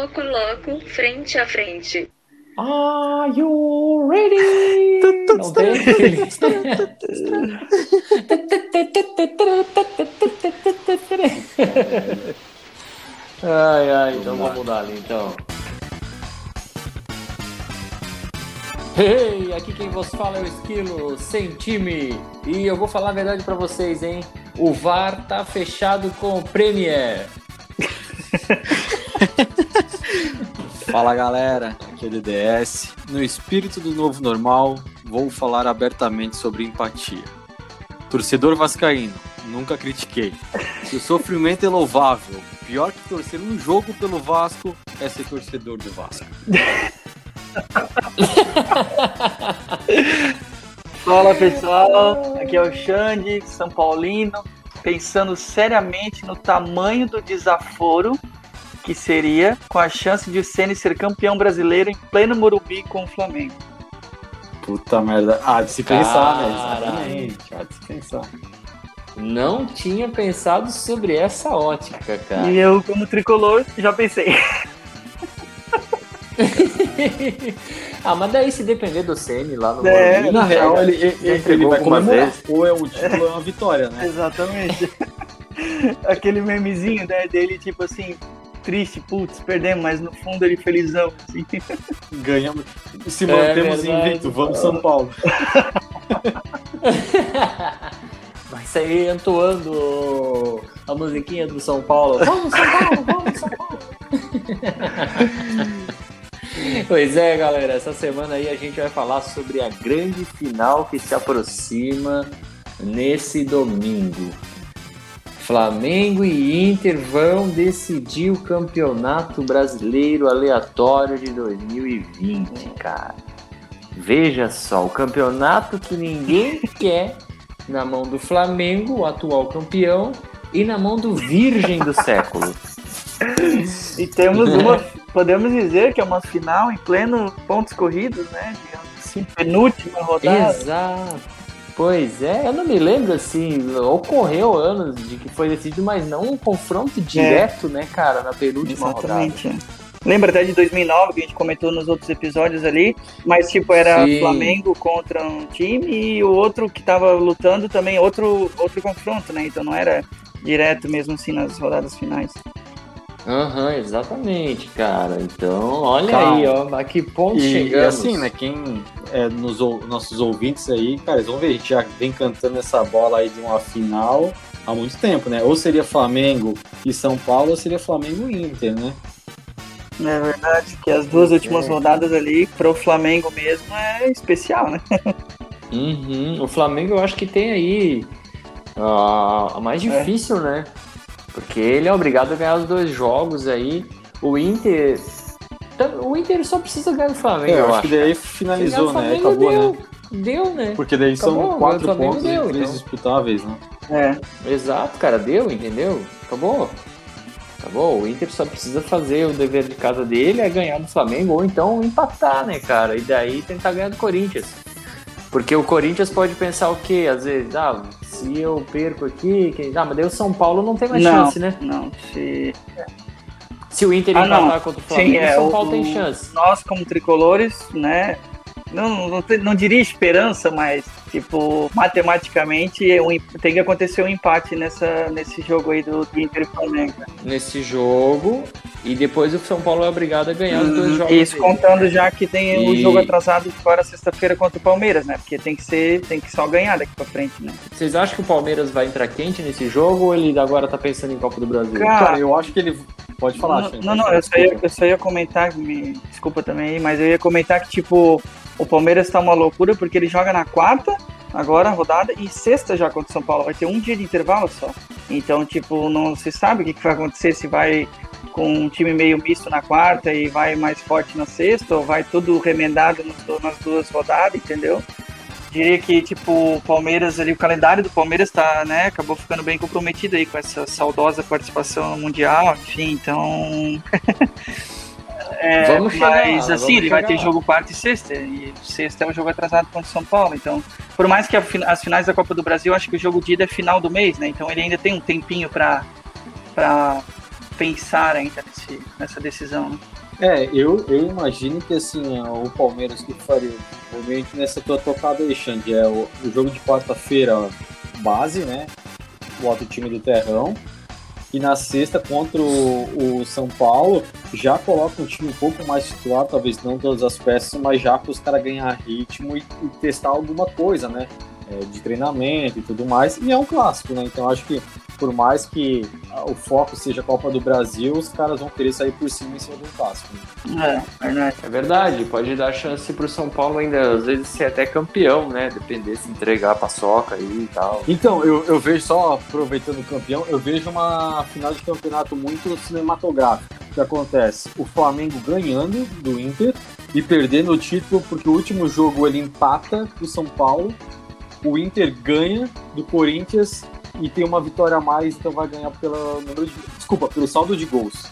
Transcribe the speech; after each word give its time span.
Loco 0.00 0.22
Loco, 0.22 0.80
frente 0.86 1.36
a 1.38 1.44
frente. 1.44 2.10
Are 2.56 3.38
you 3.38 4.08
ready? 4.08 5.00
Não 5.28 5.52
tem? 5.52 5.72
ai, 13.42 13.90
ai, 13.90 14.16
então 14.16 14.36
vamos 14.38 14.54
mudar 14.54 14.78
ali, 14.78 14.98
então. 14.98 15.36
Hey, 18.96 19.52
aqui 19.52 19.74
quem 19.74 19.90
vos 19.90 20.08
fala 20.08 20.38
é 20.38 20.40
o 20.40 20.46
Esquilo, 20.46 21.18
sem 21.18 21.48
time. 21.56 22.18
E 22.46 22.66
eu 22.66 22.76
vou 22.76 22.88
falar 22.88 23.10
a 23.10 23.12
verdade 23.12 23.44
pra 23.44 23.54
vocês, 23.54 24.02
hein? 24.02 24.20
O 24.58 24.72
VAR 24.72 25.26
tá 25.28 25.44
fechado 25.44 26.10
com 26.18 26.38
o 26.38 26.42
Premier. 26.42 27.28
Fala 30.90 31.14
galera, 31.14 31.76
aqui 31.92 32.04
é 32.04 32.08
o 32.08 32.10
DDS. 32.10 32.92
No 33.10 33.22
espírito 33.22 33.80
do 33.80 33.94
novo 33.94 34.20
normal, 34.20 34.74
vou 35.04 35.30
falar 35.30 35.68
abertamente 35.68 36.34
sobre 36.34 36.64
empatia. 36.64 37.22
Torcedor 38.10 38.56
vascaíno, 38.56 39.14
nunca 39.46 39.78
critiquei. 39.78 40.34
Se 40.84 40.96
o 40.96 41.00
sofrimento 41.00 41.64
é 41.64 41.68
louvável, 41.68 42.40
pior 42.66 42.90
que 42.90 43.08
torcer 43.08 43.38
um 43.38 43.56
jogo 43.56 43.94
pelo 43.94 44.18
Vasco 44.18 44.76
é 45.00 45.08
ser 45.08 45.28
torcedor 45.28 45.78
do 45.78 45.92
Vasco. 45.92 46.26
Fala 51.04 51.36
pessoal, 51.36 52.36
aqui 52.40 52.56
é 52.56 52.62
o 52.62 52.72
Xande, 52.72 53.40
São 53.46 53.68
Paulino, 53.68 54.42
pensando 54.82 55.36
seriamente 55.36 56.26
no 56.26 56.34
tamanho 56.34 57.06
do 57.06 57.22
desaforo 57.22 58.18
que 58.82 58.94
seria 58.94 59.56
com 59.68 59.78
a 59.78 59.88
chance 59.88 60.30
de 60.30 60.38
o 60.38 60.44
Ceni 60.44 60.74
ser 60.74 60.96
campeão 60.96 61.36
brasileiro 61.36 61.90
em 61.90 61.94
pleno 62.10 62.34
Morumbi 62.34 62.82
com 62.84 63.04
o 63.04 63.06
Flamengo. 63.06 63.54
Puta 64.62 65.00
merda. 65.00 65.40
Ah, 65.44 65.62
de 65.62 65.70
se 65.70 65.82
pensar, 65.82 66.36
né? 66.36 66.48
Exatamente. 66.48 67.38
Ah, 67.52 67.64
de 67.64 67.74
se 67.74 67.80
pensar. 67.86 68.22
Não 69.16 69.66
tinha 69.66 70.08
pensado 70.08 70.70
sobre 70.70 71.16
essa 71.16 71.50
ótica, 71.50 72.18
cara. 72.18 72.50
E 72.50 72.56
eu, 72.56 72.82
como 72.82 73.06
tricolor, 73.06 73.64
já 73.76 73.92
pensei. 73.92 74.34
ah, 78.04 78.14
mas 78.14 78.32
daí 78.32 78.52
se 78.52 78.62
depender 78.62 79.02
do 79.02 79.14
CN 79.14 79.56
lá 79.56 79.74
no 79.74 79.86
É, 79.86 80.20
Morumbi, 80.20 80.32
Na 80.32 80.44
real, 80.44 80.74
cara, 80.74 80.86
ele, 80.86 80.96
ele, 80.96 81.16
ele 81.22 81.38
entregou 81.38 81.70
vai 81.70 81.80
comemorar. 81.80 82.32
Ou 82.48 82.66
é 82.66 82.72
um 82.72 82.88
título 82.88 83.22
ou 83.22 83.28
é 83.28 83.30
uma 83.30 83.40
vitória, 83.40 83.90
né? 83.90 84.06
Exatamente. 84.06 84.90
Aquele 86.06 86.40
memezinho 86.40 87.06
né, 87.06 87.26
dele, 87.28 87.58
tipo 87.58 87.84
assim, 87.84 88.16
triste, 88.62 89.00
putz, 89.00 89.40
perdemos, 89.40 89.82
mas 89.82 90.00
no 90.00 90.12
fundo 90.12 90.44
ele 90.44 90.56
felizão. 90.56 91.12
Assim. 91.28 91.44
Ganhamos. 92.22 92.64
Se 93.06 93.24
É 93.24 93.26
mantemos 93.26 93.82
verdade. 93.82 94.08
invicto, 94.08 94.30
vamos 94.30 94.58
São 94.58 94.80
Paulo. 94.80 95.10
Vai 98.50 98.64
sair 98.64 99.14
entoando 99.14 100.60
a 100.86 100.94
musiquinha 100.94 101.46
do 101.46 101.60
São 101.60 101.80
Paulo. 101.80 102.18
Vamos, 102.24 102.50
São 102.50 102.78
Paulo, 102.78 103.04
vamos, 103.06 103.38
São 103.38 103.48
Paulo. 103.50 103.78
pois 106.88 107.16
é, 107.16 107.36
galera, 107.36 107.74
essa 107.74 107.92
semana 107.92 108.34
aí 108.34 108.48
a 108.48 108.56
gente 108.56 108.80
vai 108.80 108.90
falar 108.90 109.20
sobre 109.20 109.60
a 109.60 109.68
grande 109.68 110.24
final 110.24 110.86
que 110.86 110.98
se 110.98 111.14
aproxima 111.14 112.28
nesse 112.80 113.44
domingo. 113.44 114.30
Flamengo 115.50 116.24
e 116.24 116.70
Inter 116.70 116.96
vão 116.96 117.48
decidir 117.48 118.30
o 118.30 118.40
campeonato 118.40 119.42
brasileiro 119.42 120.28
aleatório 120.28 121.18
de 121.18 121.32
2020, 121.32 122.68
cara. 122.78 123.16
Veja 123.90 124.48
só, 124.48 124.86
o 124.86 124.88
campeonato 124.88 125.80
que 125.80 125.96
ninguém 125.96 126.60
quer 126.78 127.16
na 127.68 127.84
mão 127.84 128.02
do 128.02 128.16
Flamengo, 128.16 129.00
o 129.00 129.04
atual 129.04 129.46
campeão, 129.46 130.12
e 130.52 130.62
na 130.62 130.78
mão 130.78 130.94
do 130.94 131.16
virgem 131.16 131.80
do 131.80 131.92
século. 131.92 132.54
E 133.98 134.06
temos 134.06 134.54
uma, 134.54 134.78
podemos 135.12 135.50
dizer 135.50 135.92
que 135.92 136.00
é 136.00 136.04
uma 136.04 136.20
final 136.20 136.70
em 136.70 136.76
pleno 136.76 137.28
pontos 137.48 137.72
corridos, 137.72 138.30
né? 138.30 138.54
Penúltima 139.34 139.98
rodada. 140.00 140.56
Exato. 140.56 141.39
Pois 141.80 142.22
é, 142.22 142.46
eu 142.46 142.52
não 142.52 142.66
me 142.66 142.78
lembro 142.78 143.14
assim, 143.14 143.74
ocorreu 143.74 144.54
anos 144.54 144.96
de 145.08 145.16
que 145.16 145.30
foi 145.30 145.48
decidido, 145.48 145.82
mas 145.82 146.06
não 146.06 146.24
um 146.24 146.36
confronto 146.36 147.00
direto, 147.00 147.70
né, 147.70 147.88
cara, 147.90 148.20
na 148.22 148.34
penúltima 148.34 148.88
rodada. 148.88 149.24
Exatamente. 149.24 149.48
é. 149.48 149.54
Lembra 150.04 150.28
até 150.28 150.44
de 150.44 150.52
2009 150.52 151.14
que 151.14 151.20
a 151.20 151.22
gente 151.22 151.34
comentou 151.34 151.72
nos 151.72 151.88
outros 151.88 152.10
episódios 152.10 152.66
ali, 152.66 152.94
mas 153.24 153.50
tipo 153.50 153.72
era 153.72 154.04
Sim. 154.04 154.20
Flamengo 154.20 154.74
contra 154.78 155.26
um 155.26 155.46
time 155.46 155.86
e 155.86 156.22
o 156.22 156.30
outro 156.30 156.68
que 156.68 156.82
tava 156.82 157.12
lutando 157.12 157.66
também 157.66 157.98
outro 157.98 158.50
outro 158.58 158.82
confronto, 158.82 159.32
né? 159.32 159.46
Então 159.46 159.64
não 159.64 159.74
era 159.74 160.04
direto 160.44 160.86
mesmo 160.86 161.14
assim 161.14 161.32
nas 161.32 161.58
rodadas 161.58 161.96
finais. 161.96 162.30
Aham, 163.26 163.74
exatamente, 163.74 164.68
cara. 164.68 165.18
Então, 165.20 165.82
olha 165.82 166.10
Cara, 166.10 166.34
aí, 166.36 166.46
ó, 166.46 166.74
a 166.74 166.84
que 166.84 167.02
ponto 167.02 167.38
E, 167.38 167.40
e 167.40 167.52
chegamos. 167.52 167.94
assim, 167.94 168.16
né? 168.16 168.30
Quem 168.30 168.82
é 169.12 169.28
nos 169.28 169.58
nossos 169.86 170.20
ouvintes 170.20 170.68
aí, 170.70 170.98
cara, 170.98 171.18
eles 171.18 171.26
vão 171.26 171.38
ver, 171.38 171.48
a 171.48 171.52
gente 171.52 171.68
já 171.68 171.84
vem 171.98 172.10
cantando 172.12 172.58
essa 172.58 172.82
bola 172.84 173.18
aí 173.18 173.28
de 173.28 173.40
uma 173.40 173.58
final 173.58 174.32
há 174.66 174.74
muito 174.74 174.96
tempo, 174.98 175.28
né? 175.28 175.42
Ou 175.42 175.54
seria 175.54 175.84
Flamengo 175.84 176.54
e 176.84 176.92
São 176.92 177.16
Paulo, 177.18 177.50
ou 177.50 177.56
seria 177.56 177.78
Flamengo 177.78 178.30
e 178.30 178.42
Inter, 178.42 178.74
né? 178.74 178.92
É 180.02 180.18
verdade 180.20 180.78
que 180.82 180.90
as 180.90 181.06
duas 181.06 181.30
últimas 181.30 181.66
é. 181.66 181.68
rodadas 181.68 182.12
ali 182.12 182.46
pro 182.46 182.74
Flamengo 182.74 183.30
mesmo 183.32 183.74
é 183.74 184.10
especial, 184.10 184.70
né? 184.70 184.80
Uhum. 185.72 186.42
O 186.42 186.48
Flamengo 186.48 186.94
eu 186.94 186.98
acho 186.98 187.14
que 187.14 187.24
tem 187.24 187.52
aí 187.52 188.04
a, 188.76 189.52
a 189.56 189.60
mais 189.60 189.84
É. 189.84 190.00
difícil, 190.00 190.40
né? 190.40 190.64
Porque 191.32 191.60
ele 191.60 191.88
é 191.88 191.92
obrigado 191.92 192.32
a 192.32 192.36
ganhar 192.36 192.56
os 192.56 192.64
dois 192.66 192.90
jogos 192.90 193.46
aí. 193.46 193.84
O 194.20 194.36
Inter. 194.36 194.98
O 196.02 196.16
Inter 196.16 196.44
só 196.44 196.58
precisa 196.58 196.92
ganhar 196.92 197.08
do 197.08 197.14
Flamengo, 197.14 197.52
É, 197.52 197.60
eu 197.60 197.64
acho 197.66 197.74
acho. 197.74 197.88
que 197.88 197.96
daí 197.96 198.14
finalizou, 198.14 198.86
né? 198.86 198.92
Flamengo, 198.92 199.28
Acabou, 199.28 199.50
deu, 199.50 199.72
né? 199.72 199.78
Deu, 200.12 200.44
né? 200.54 200.72
Porque 200.76 200.96
daí 200.96 201.16
são 201.16 201.38
Acabou, 201.40 201.58
quatro 201.58 201.78
o 201.78 201.84
Flamengo 201.84 202.12
pontos 202.14 202.22
deu, 202.24 202.44
e 202.44 202.48
três 202.48 202.56
então. 202.64 202.72
disputáveis, 202.72 203.44
né? 203.44 203.56
É. 203.90 204.50
Exato, 204.52 204.98
cara, 204.98 205.18
deu, 205.18 205.50
entendeu? 205.50 206.02
Acabou. 206.26 206.68
Acabou. 207.58 208.02
O 208.02 208.08
Inter 208.08 208.30
só 208.30 208.44
precisa 208.44 208.80
fazer 208.82 209.26
o 209.26 209.32
dever 209.32 209.64
de 209.64 209.74
casa 209.74 210.04
dele, 210.04 210.40
é 210.42 210.48
ganhar 210.50 210.78
do 210.80 210.86
Flamengo, 210.88 211.32
ou 211.34 211.44
então 211.44 211.82
empatar, 211.82 212.44
né, 212.44 212.58
cara? 212.58 212.96
E 212.96 213.00
daí 213.00 213.40
tentar 213.42 213.72
ganhar 213.72 213.88
do 213.90 213.96
Corinthians. 213.96 214.46
Porque 215.30 215.54
o 215.54 215.62
Corinthians 215.62 216.10
pode 216.10 216.34
pensar 216.34 216.70
o 216.70 216.76
quê? 216.76 217.08
Às 217.10 217.24
vezes, 217.24 217.54
ah, 217.54 217.82
se 218.02 218.40
eu 218.40 218.64
perco 218.72 219.04
aqui, 219.04 219.52
quem... 219.56 219.70
ah, 219.76 219.84
mas 219.84 219.96
daí 219.96 220.04
o 220.04 220.10
São 220.10 220.32
Paulo 220.32 220.60
não 220.62 220.76
tem 220.76 220.88
mais 220.88 221.02
não, 221.02 221.26
chance, 221.26 221.38
né? 221.38 221.56
não. 221.60 221.90
Se 222.12 222.52
Se 223.68 223.86
o 223.86 223.92
Inter 223.92 224.16
Ah, 224.16 224.26
empatar 224.26 224.42
não. 224.54 224.60
contra 224.60 224.80
o 224.80 224.82
Flamengo, 224.82 225.10
Sim, 225.10 225.16
é, 225.18 225.30
o 225.30 225.34
São 225.36 225.46
o- 225.48 225.50
Paulo 225.52 225.70
tem 225.70 225.80
o- 225.82 225.92
chance. 225.94 226.34
nós 226.34 226.62
como 226.64 226.84
tricolores, 226.84 227.68
né? 227.72 228.18
Não, 228.72 229.08
não, 229.08 229.24
não 229.42 229.54
diria 229.54 229.80
esperança, 229.80 230.50
mas 230.50 230.84
tipo, 231.10 231.70
matematicamente 231.74 232.88
é 232.90 233.00
um 233.02 233.10
em- 233.10 233.20
tem 233.40 233.52
que 233.52 233.58
acontecer 233.60 234.02
um 234.02 234.08
empate 234.08 234.54
nessa, 234.56 235.08
nesse 235.10 235.42
jogo 235.42 235.70
aí 235.72 235.82
do, 235.82 236.04
do 236.04 236.20
Inter 236.20 236.42
e 236.42 236.44
Flamengo. 236.46 236.94
Nesse 237.24 237.62
jogo, 237.62 238.44
e 238.84 238.94
depois 238.94 239.34
o 239.34 239.38
São 239.38 239.60
Paulo 239.60 239.84
é 239.84 239.88
obrigado 239.88 240.30
a 240.30 240.32
ganhar 240.32 240.62
os 240.62 240.70
dois 240.74 240.96
jogos. 240.96 241.12
Isso 241.12 241.32
dele. 241.36 241.44
contando 241.46 241.88
já 241.88 242.10
que 242.10 242.26
tem 242.26 242.66
o 242.68 242.74
E- 242.74 242.82
jogo 242.82 242.98
atrasado 242.98 243.52
agora 243.60 243.84
sexta-feira 243.84 244.34
contra 244.34 244.58
o 244.58 244.60
Palmeiras, 244.60 245.04
né? 245.06 245.16
Porque 245.18 245.38
tem 245.38 245.54
que 245.54 245.62
ser, 245.64 246.00
tem 246.02 246.18
que 246.20 246.30
só 246.30 246.46
ganhar 246.46 246.78
daqui 246.78 246.92
pra 246.96 247.04
frente, 247.04 247.34
né? 247.40 247.52
Vocês 247.72 247.94
acham 247.94 248.16
que 248.16 248.22
o 248.22 248.24
Palmeiras 248.24 248.70
vai 248.70 248.86
entrar 248.86 249.06
quente 249.08 249.42
nesse 249.42 249.68
jogo 249.68 250.06
ou 250.06 250.14
ele 250.14 250.38
agora 250.38 250.66
tá 250.66 250.78
pensando 250.78 251.12
em 251.12 251.18
Copa 251.18 251.38
do 251.40 251.46
Brasil? 251.46 251.78
Cara, 251.78 252.06
Cara, 252.06 252.18
eu 252.18 252.34
acho 252.36 252.52
que 252.52 252.58
ele. 252.58 252.78
Pode 253.18 253.38
falar, 253.38 253.60
não, 253.62 253.70
Xande, 253.70 253.86
não, 253.86 253.94
não, 253.94 254.12
eu 254.14 254.22
só, 254.22 254.38
ia, 254.38 254.56
eu 254.62 254.68
só 254.70 254.84
ia 254.86 254.96
comentar, 254.96 255.54
me 255.54 255.92
desculpa 256.08 256.42
também, 256.42 256.70
aí, 256.70 256.80
mas 256.80 256.98
eu 256.98 257.06
ia 257.06 257.18
comentar 257.18 257.60
que, 257.60 257.68
tipo, 257.68 258.22
o 258.56 258.64
Palmeiras 258.64 259.10
tá 259.10 259.20
uma 259.20 259.34
loucura 259.34 259.74
porque 259.74 259.98
ele 259.98 260.06
joga 260.06 260.32
na 260.32 260.46
quarta, 260.46 260.96
agora 261.34 261.68
a 261.68 261.72
rodada, 261.72 262.14
e 262.18 262.26
sexta 262.28 262.78
já 262.78 262.88
contra 262.88 263.10
o 263.10 263.12
São 263.12 263.20
Paulo. 263.20 263.44
Vai 263.44 263.52
ter 263.52 263.66
um 263.66 263.78
dia 263.78 263.94
de 263.94 264.02
intervalo 264.04 264.48
só. 264.48 264.70
Então, 265.10 265.44
tipo, 265.44 265.90
não 265.90 266.16
se 266.16 266.32
sabe 266.32 266.62
o 266.62 266.64
que, 266.64 266.72
que 266.72 266.82
vai 266.82 266.94
acontecer, 266.94 267.34
se 267.34 267.46
vai 267.46 267.86
com 268.32 268.52
um 268.52 268.68
time 268.68 268.92
meio 268.92 269.18
misto 269.22 269.50
na 269.50 269.60
quarta 269.60 270.12
e 270.12 270.28
vai 270.28 270.54
mais 270.54 270.80
forte 270.80 271.16
na 271.16 271.26
sexta, 271.26 271.76
ou 271.76 271.84
vai 271.84 272.04
tudo 272.04 272.38
remendado 272.38 273.04
nas 273.42 273.58
duas 273.58 273.90
rodadas, 273.90 274.36
entendeu? 274.36 274.82
Diria 275.50 275.78
que, 275.78 276.00
tipo, 276.00 276.54
o 276.56 276.60
Palmeiras 276.60 277.18
ali, 277.18 277.32
o 277.32 277.36
calendário 277.36 277.82
do 277.82 277.90
Palmeiras 277.90 278.30
tá, 278.30 278.64
né, 278.64 278.86
acabou 278.86 279.16
ficando 279.16 279.42
bem 279.42 279.58
comprometido 279.58 280.16
aí 280.16 280.24
com 280.24 280.38
essa 280.38 280.64
saudosa 280.64 281.24
participação 281.24 281.96
no 281.96 282.02
Mundial, 282.02 282.54
enfim, 282.54 282.92
então. 282.92 283.82
É, 285.42 285.64
Vamos 285.64 285.94
chegar 285.94 286.10
mas 286.10 286.48
lá, 286.48 286.54
assim, 286.54 286.76
ele 286.76 286.90
vai 286.90 287.02
ter 287.02 287.16
lá. 287.16 287.22
jogo 287.22 287.40
quarta 287.40 287.72
e 287.72 287.74
sexta, 287.74 288.12
e 288.12 288.52
sexta 288.62 289.04
é 289.04 289.08
o 289.08 289.12
jogo 289.12 289.30
atrasado 289.30 289.66
contra 289.66 289.88
o 289.88 289.92
São 289.92 290.04
Paulo, 290.04 290.34
então, 290.34 290.62
por 290.94 291.08
mais 291.08 291.26
que 291.26 291.34
as 291.34 291.80
finais 291.80 292.04
da 292.04 292.12
Copa 292.12 292.34
do 292.34 292.42
Brasil, 292.42 292.74
acho 292.74 292.90
que 292.90 292.96
o 292.96 292.98
jogo 292.98 293.22
de 293.24 293.32
ida 293.32 293.44
é 293.44 293.46
final 293.46 293.80
do 293.80 293.88
mês, 293.88 294.18
né, 294.18 294.28
então 294.28 294.50
ele 294.50 294.60
ainda 294.60 294.76
tem 294.76 294.92
um 294.92 295.00
tempinho 295.00 295.48
pra 295.48 295.82
pensar 297.60 298.16
ainda 298.16 298.42
nesse, 298.46 298.80
nessa 298.98 299.20
decisão. 299.20 299.68
Né? 299.68 299.78
É, 300.18 300.44
eu, 300.46 300.82
eu 300.88 301.06
imagino 301.10 301.60
que 301.60 301.74
assim, 301.74 302.18
o 302.18 302.48
Palmeiras 302.48 303.02
que 303.02 303.12
faria, 303.12 303.52
obviamente 303.92 304.34
nessa 304.34 304.62
tua 304.62 304.78
tocada 304.78 305.22
aí, 305.22 305.34
Xande, 305.34 305.74
é 305.74 305.86
o, 305.86 306.08
o 306.24 306.32
jogo 306.32 306.48
de 306.48 306.58
quarta-feira 306.60 307.50
base, 307.98 308.40
né? 308.46 308.66
O 309.42 309.64
time 309.66 309.90
do 309.90 310.00
Terrão. 310.00 310.54
E 311.32 311.38
na 311.38 311.54
sexta, 311.54 312.00
contra 312.00 312.40
o, 312.40 313.20
o, 313.20 313.24
São 313.24 313.46
Paulo, 313.46 314.02
já 314.34 314.58
coloca 314.58 315.00
um 315.00 315.06
time 315.06 315.30
um 315.30 315.34
pouco 315.34 315.64
mais 315.66 315.84
situado, 315.84 316.30
talvez 316.30 316.62
não 316.62 316.76
todas 316.76 317.02
as 317.02 317.16
peças, 317.16 317.58
mas 317.60 317.80
já 317.80 317.96
para 317.96 318.10
os 318.10 318.18
caras 318.18 318.42
ganhar 318.42 318.72
ritmo 318.80 319.36
e, 319.36 319.44
e, 319.62 319.68
testar 319.80 320.08
alguma 320.08 320.46
coisa, 320.46 320.88
né? 320.88 321.06
É, 321.50 321.64
de 321.66 321.80
treinamento 321.80 322.58
e 322.58 322.62
tudo 322.62 322.84
mais. 322.84 323.18
E 323.18 323.30
é 323.30 323.36
um 323.36 323.44
clássico, 323.44 323.92
né? 323.92 324.02
Então 324.04 324.28
acho 324.28 324.44
que 324.44 324.60
por 325.00 325.12
mais 325.14 325.46
que 325.46 325.86
o 326.26 326.34
foco 326.34 326.76
seja 326.76 327.00
a 327.00 327.04
Copa 327.04 327.30
do 327.30 327.40
Brasil, 327.40 327.94
os 327.94 328.10
caras 328.10 328.38
vão 328.38 328.50
querer 328.50 328.72
sair 328.72 328.92
por 328.92 329.08
cima 329.08 329.34
em 329.34 329.38
cima 329.38 329.56
do 329.56 329.66
clássico. 329.74 330.14
Né? 330.44 330.84
É, 331.00 331.06
verdade. 331.06 331.36
É 331.42 331.48
verdade, 331.48 332.04
pode 332.04 332.36
dar 332.36 332.52
chance 332.52 332.92
pro 332.92 333.08
São 333.08 333.30
Paulo 333.30 333.58
ainda, 333.58 333.94
às 333.94 334.04
vezes, 334.04 334.28
ser 334.28 334.44
até 334.44 334.66
campeão, 334.66 335.30
né? 335.30 335.48
Depender 335.48 335.96
se 335.96 336.10
entregar 336.10 336.52
a 336.52 336.54
paçoca 336.54 337.14
aí 337.14 337.48
e 337.50 337.54
tal. 337.54 337.82
Então, 337.88 338.22
eu, 338.22 338.44
eu 338.44 338.60
vejo, 338.60 338.84
só 338.84 339.14
aproveitando 339.14 339.80
o 339.80 339.84
campeão, 339.84 340.24
eu 340.28 340.38
vejo 340.38 340.68
uma 340.68 341.24
final 341.24 341.54
de 341.54 341.62
campeonato 341.62 342.14
muito 342.14 342.54
cinematográfica. 342.58 343.56
O 343.70 343.74
que 343.74 343.80
acontece? 343.80 344.50
O 344.58 344.66
Flamengo 344.66 345.18
ganhando 345.20 345.86
do 346.02 346.20
Inter 346.20 346.54
e 346.94 347.00
perdendo 347.00 347.52
o 347.52 347.58
título, 347.58 348.02
porque 348.08 348.28
o 348.28 348.32
último 348.32 348.68
jogo 348.68 349.06
ele 349.06 349.18
empata 349.18 349.88
o 350.00 350.06
São 350.06 350.26
Paulo, 350.26 350.74
o 351.42 351.56
Inter 351.56 351.94
ganha 352.02 352.50
do 352.74 352.84
Corinthians 352.84 353.64
e 354.00 354.08
tem 354.08 354.24
uma 354.24 354.40
vitória 354.40 354.76
a 354.76 354.80
mais, 354.80 355.16
então 355.16 355.30
vai 355.30 355.46
ganhar 355.46 355.70
pelo 355.70 356.20
número 356.20 356.46
de. 356.46 356.52
Desculpa, 356.76 357.08
pelo 357.08 357.26
saldo 357.26 357.56
de 357.56 357.66
gols. 357.66 358.06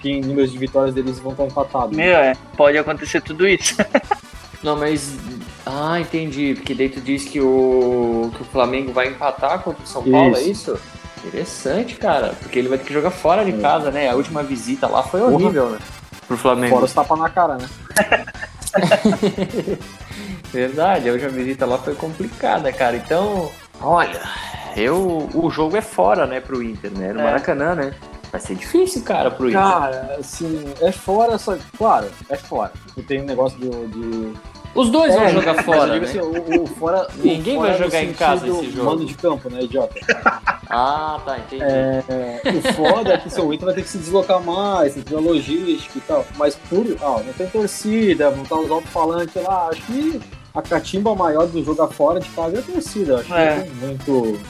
Que 0.00 0.10
em 0.10 0.20
números 0.20 0.52
de 0.52 0.58
vitórias 0.58 0.94
deles 0.94 1.18
vão 1.18 1.32
estar 1.32 1.44
empatados. 1.44 1.96
Meu, 1.96 2.16
é. 2.16 2.34
Pode 2.56 2.78
acontecer 2.78 3.20
tudo 3.20 3.46
isso. 3.46 3.76
Não, 4.62 4.76
mas. 4.76 5.16
Ah, 5.66 5.98
entendi. 6.00 6.54
Porque 6.54 6.74
daí 6.74 6.88
tu 6.88 7.00
diz 7.00 7.24
que 7.24 7.40
o, 7.40 8.30
que 8.34 8.42
o 8.42 8.44
Flamengo 8.46 8.92
vai 8.92 9.08
empatar 9.08 9.60
contra 9.60 9.82
o 9.82 9.86
São 9.86 10.02
Paulo, 10.02 10.36
é 10.36 10.42
isso. 10.42 10.72
é 10.72 10.74
isso? 10.74 10.80
Interessante, 11.26 11.96
cara. 11.96 12.34
Porque 12.38 12.58
ele 12.58 12.68
vai 12.68 12.78
ter 12.78 12.84
que 12.84 12.92
jogar 12.92 13.10
fora 13.10 13.44
de 13.44 13.52
é. 13.52 13.60
casa, 13.60 13.90
né? 13.90 14.08
A 14.08 14.14
última 14.14 14.42
visita 14.42 14.86
lá 14.86 15.02
foi 15.02 15.22
horrível, 15.22 15.70
né? 15.70 15.78
Pro 16.28 16.36
Flamengo. 16.36 16.74
Fora 16.74 16.84
os 16.84 16.92
tapas 16.92 17.18
na 17.18 17.30
cara, 17.30 17.56
né? 17.56 17.68
Verdade, 20.52 21.08
a 21.08 21.12
última 21.12 21.30
visita 21.30 21.66
lá 21.66 21.78
foi 21.78 21.94
complicada, 21.94 22.72
cara. 22.72 22.96
Então, 22.96 23.50
olha, 23.80 24.20
eu, 24.76 25.28
o 25.34 25.50
jogo 25.50 25.76
é 25.76 25.80
fora, 25.80 26.26
né, 26.26 26.40
pro 26.40 26.62
Inter, 26.62 26.90
né? 26.92 27.12
No 27.12 27.20
é. 27.20 27.24
Maracanã, 27.24 27.74
né? 27.74 27.94
Vai 28.30 28.40
ser 28.40 28.56
difícil, 28.56 29.02
cara, 29.02 29.30
pro 29.30 29.48
Inter. 29.48 29.60
Cara, 29.60 30.16
assim, 30.18 30.64
é 30.80 30.90
fora, 30.90 31.38
só. 31.38 31.56
Claro, 31.78 32.10
é 32.28 32.36
fora. 32.36 32.72
Tem 33.06 33.22
um 33.22 33.24
negócio 33.24 33.56
de. 33.58 33.68
de... 33.68 34.32
Os 34.74 34.90
dois 34.90 35.14
é, 35.14 35.18
vão 35.20 35.28
jogar 35.40 35.62
fora. 35.62 36.00
Né? 36.00 36.04
Assim, 36.04 36.18
o, 36.18 36.62
o, 36.62 36.66
fora, 36.66 37.06
Ninguém 37.22 37.56
o 37.56 37.60
vai 37.60 37.78
jogar 37.78 38.02
em 38.02 38.12
casa 38.12 38.48
esse 38.48 38.72
jogo. 38.72 38.90
Mando 38.90 39.04
de 39.04 39.14
campo, 39.14 39.48
né, 39.48 39.60
idiota? 39.62 39.94
ah, 40.68 41.20
tá, 41.24 41.38
entendi. 41.38 41.62
É, 41.62 42.02
o 42.44 42.72
foda 42.72 43.14
é 43.14 43.18
que 43.18 43.40
o 43.40 43.54
Inter 43.54 43.66
vai 43.66 43.74
ter 43.76 43.82
que 43.82 43.88
se 43.88 43.98
deslocar 43.98 44.42
mais, 44.42 44.94
tem 44.94 45.04
que 45.04 45.10
ter 45.10 45.16
logística 45.16 45.96
e 45.96 46.00
tal. 46.00 46.26
Mas 46.36 46.56
por. 46.56 46.84
Ah, 47.00 47.22
não 47.24 47.32
tem 47.34 47.46
torcida, 47.46 48.30
vão 48.30 48.42
estar 48.42 48.56
os 48.56 48.70
alto-falantes 48.70 49.40
lá. 49.40 49.68
Acho 49.68 49.82
que 49.82 50.20
a 50.54 50.62
catimba 50.62 51.14
maior 51.16 51.48
do 51.48 51.62
jogo 51.64 51.86
fora 51.88 52.20
de 52.20 52.28
casa 52.30 52.56
é 52.56 52.58
a 52.60 52.62
torcida. 52.62 53.16
Acho 53.16 53.34
é. 53.34 53.60
que 53.60 53.70
tem 53.70 53.74
muito 53.74 54.40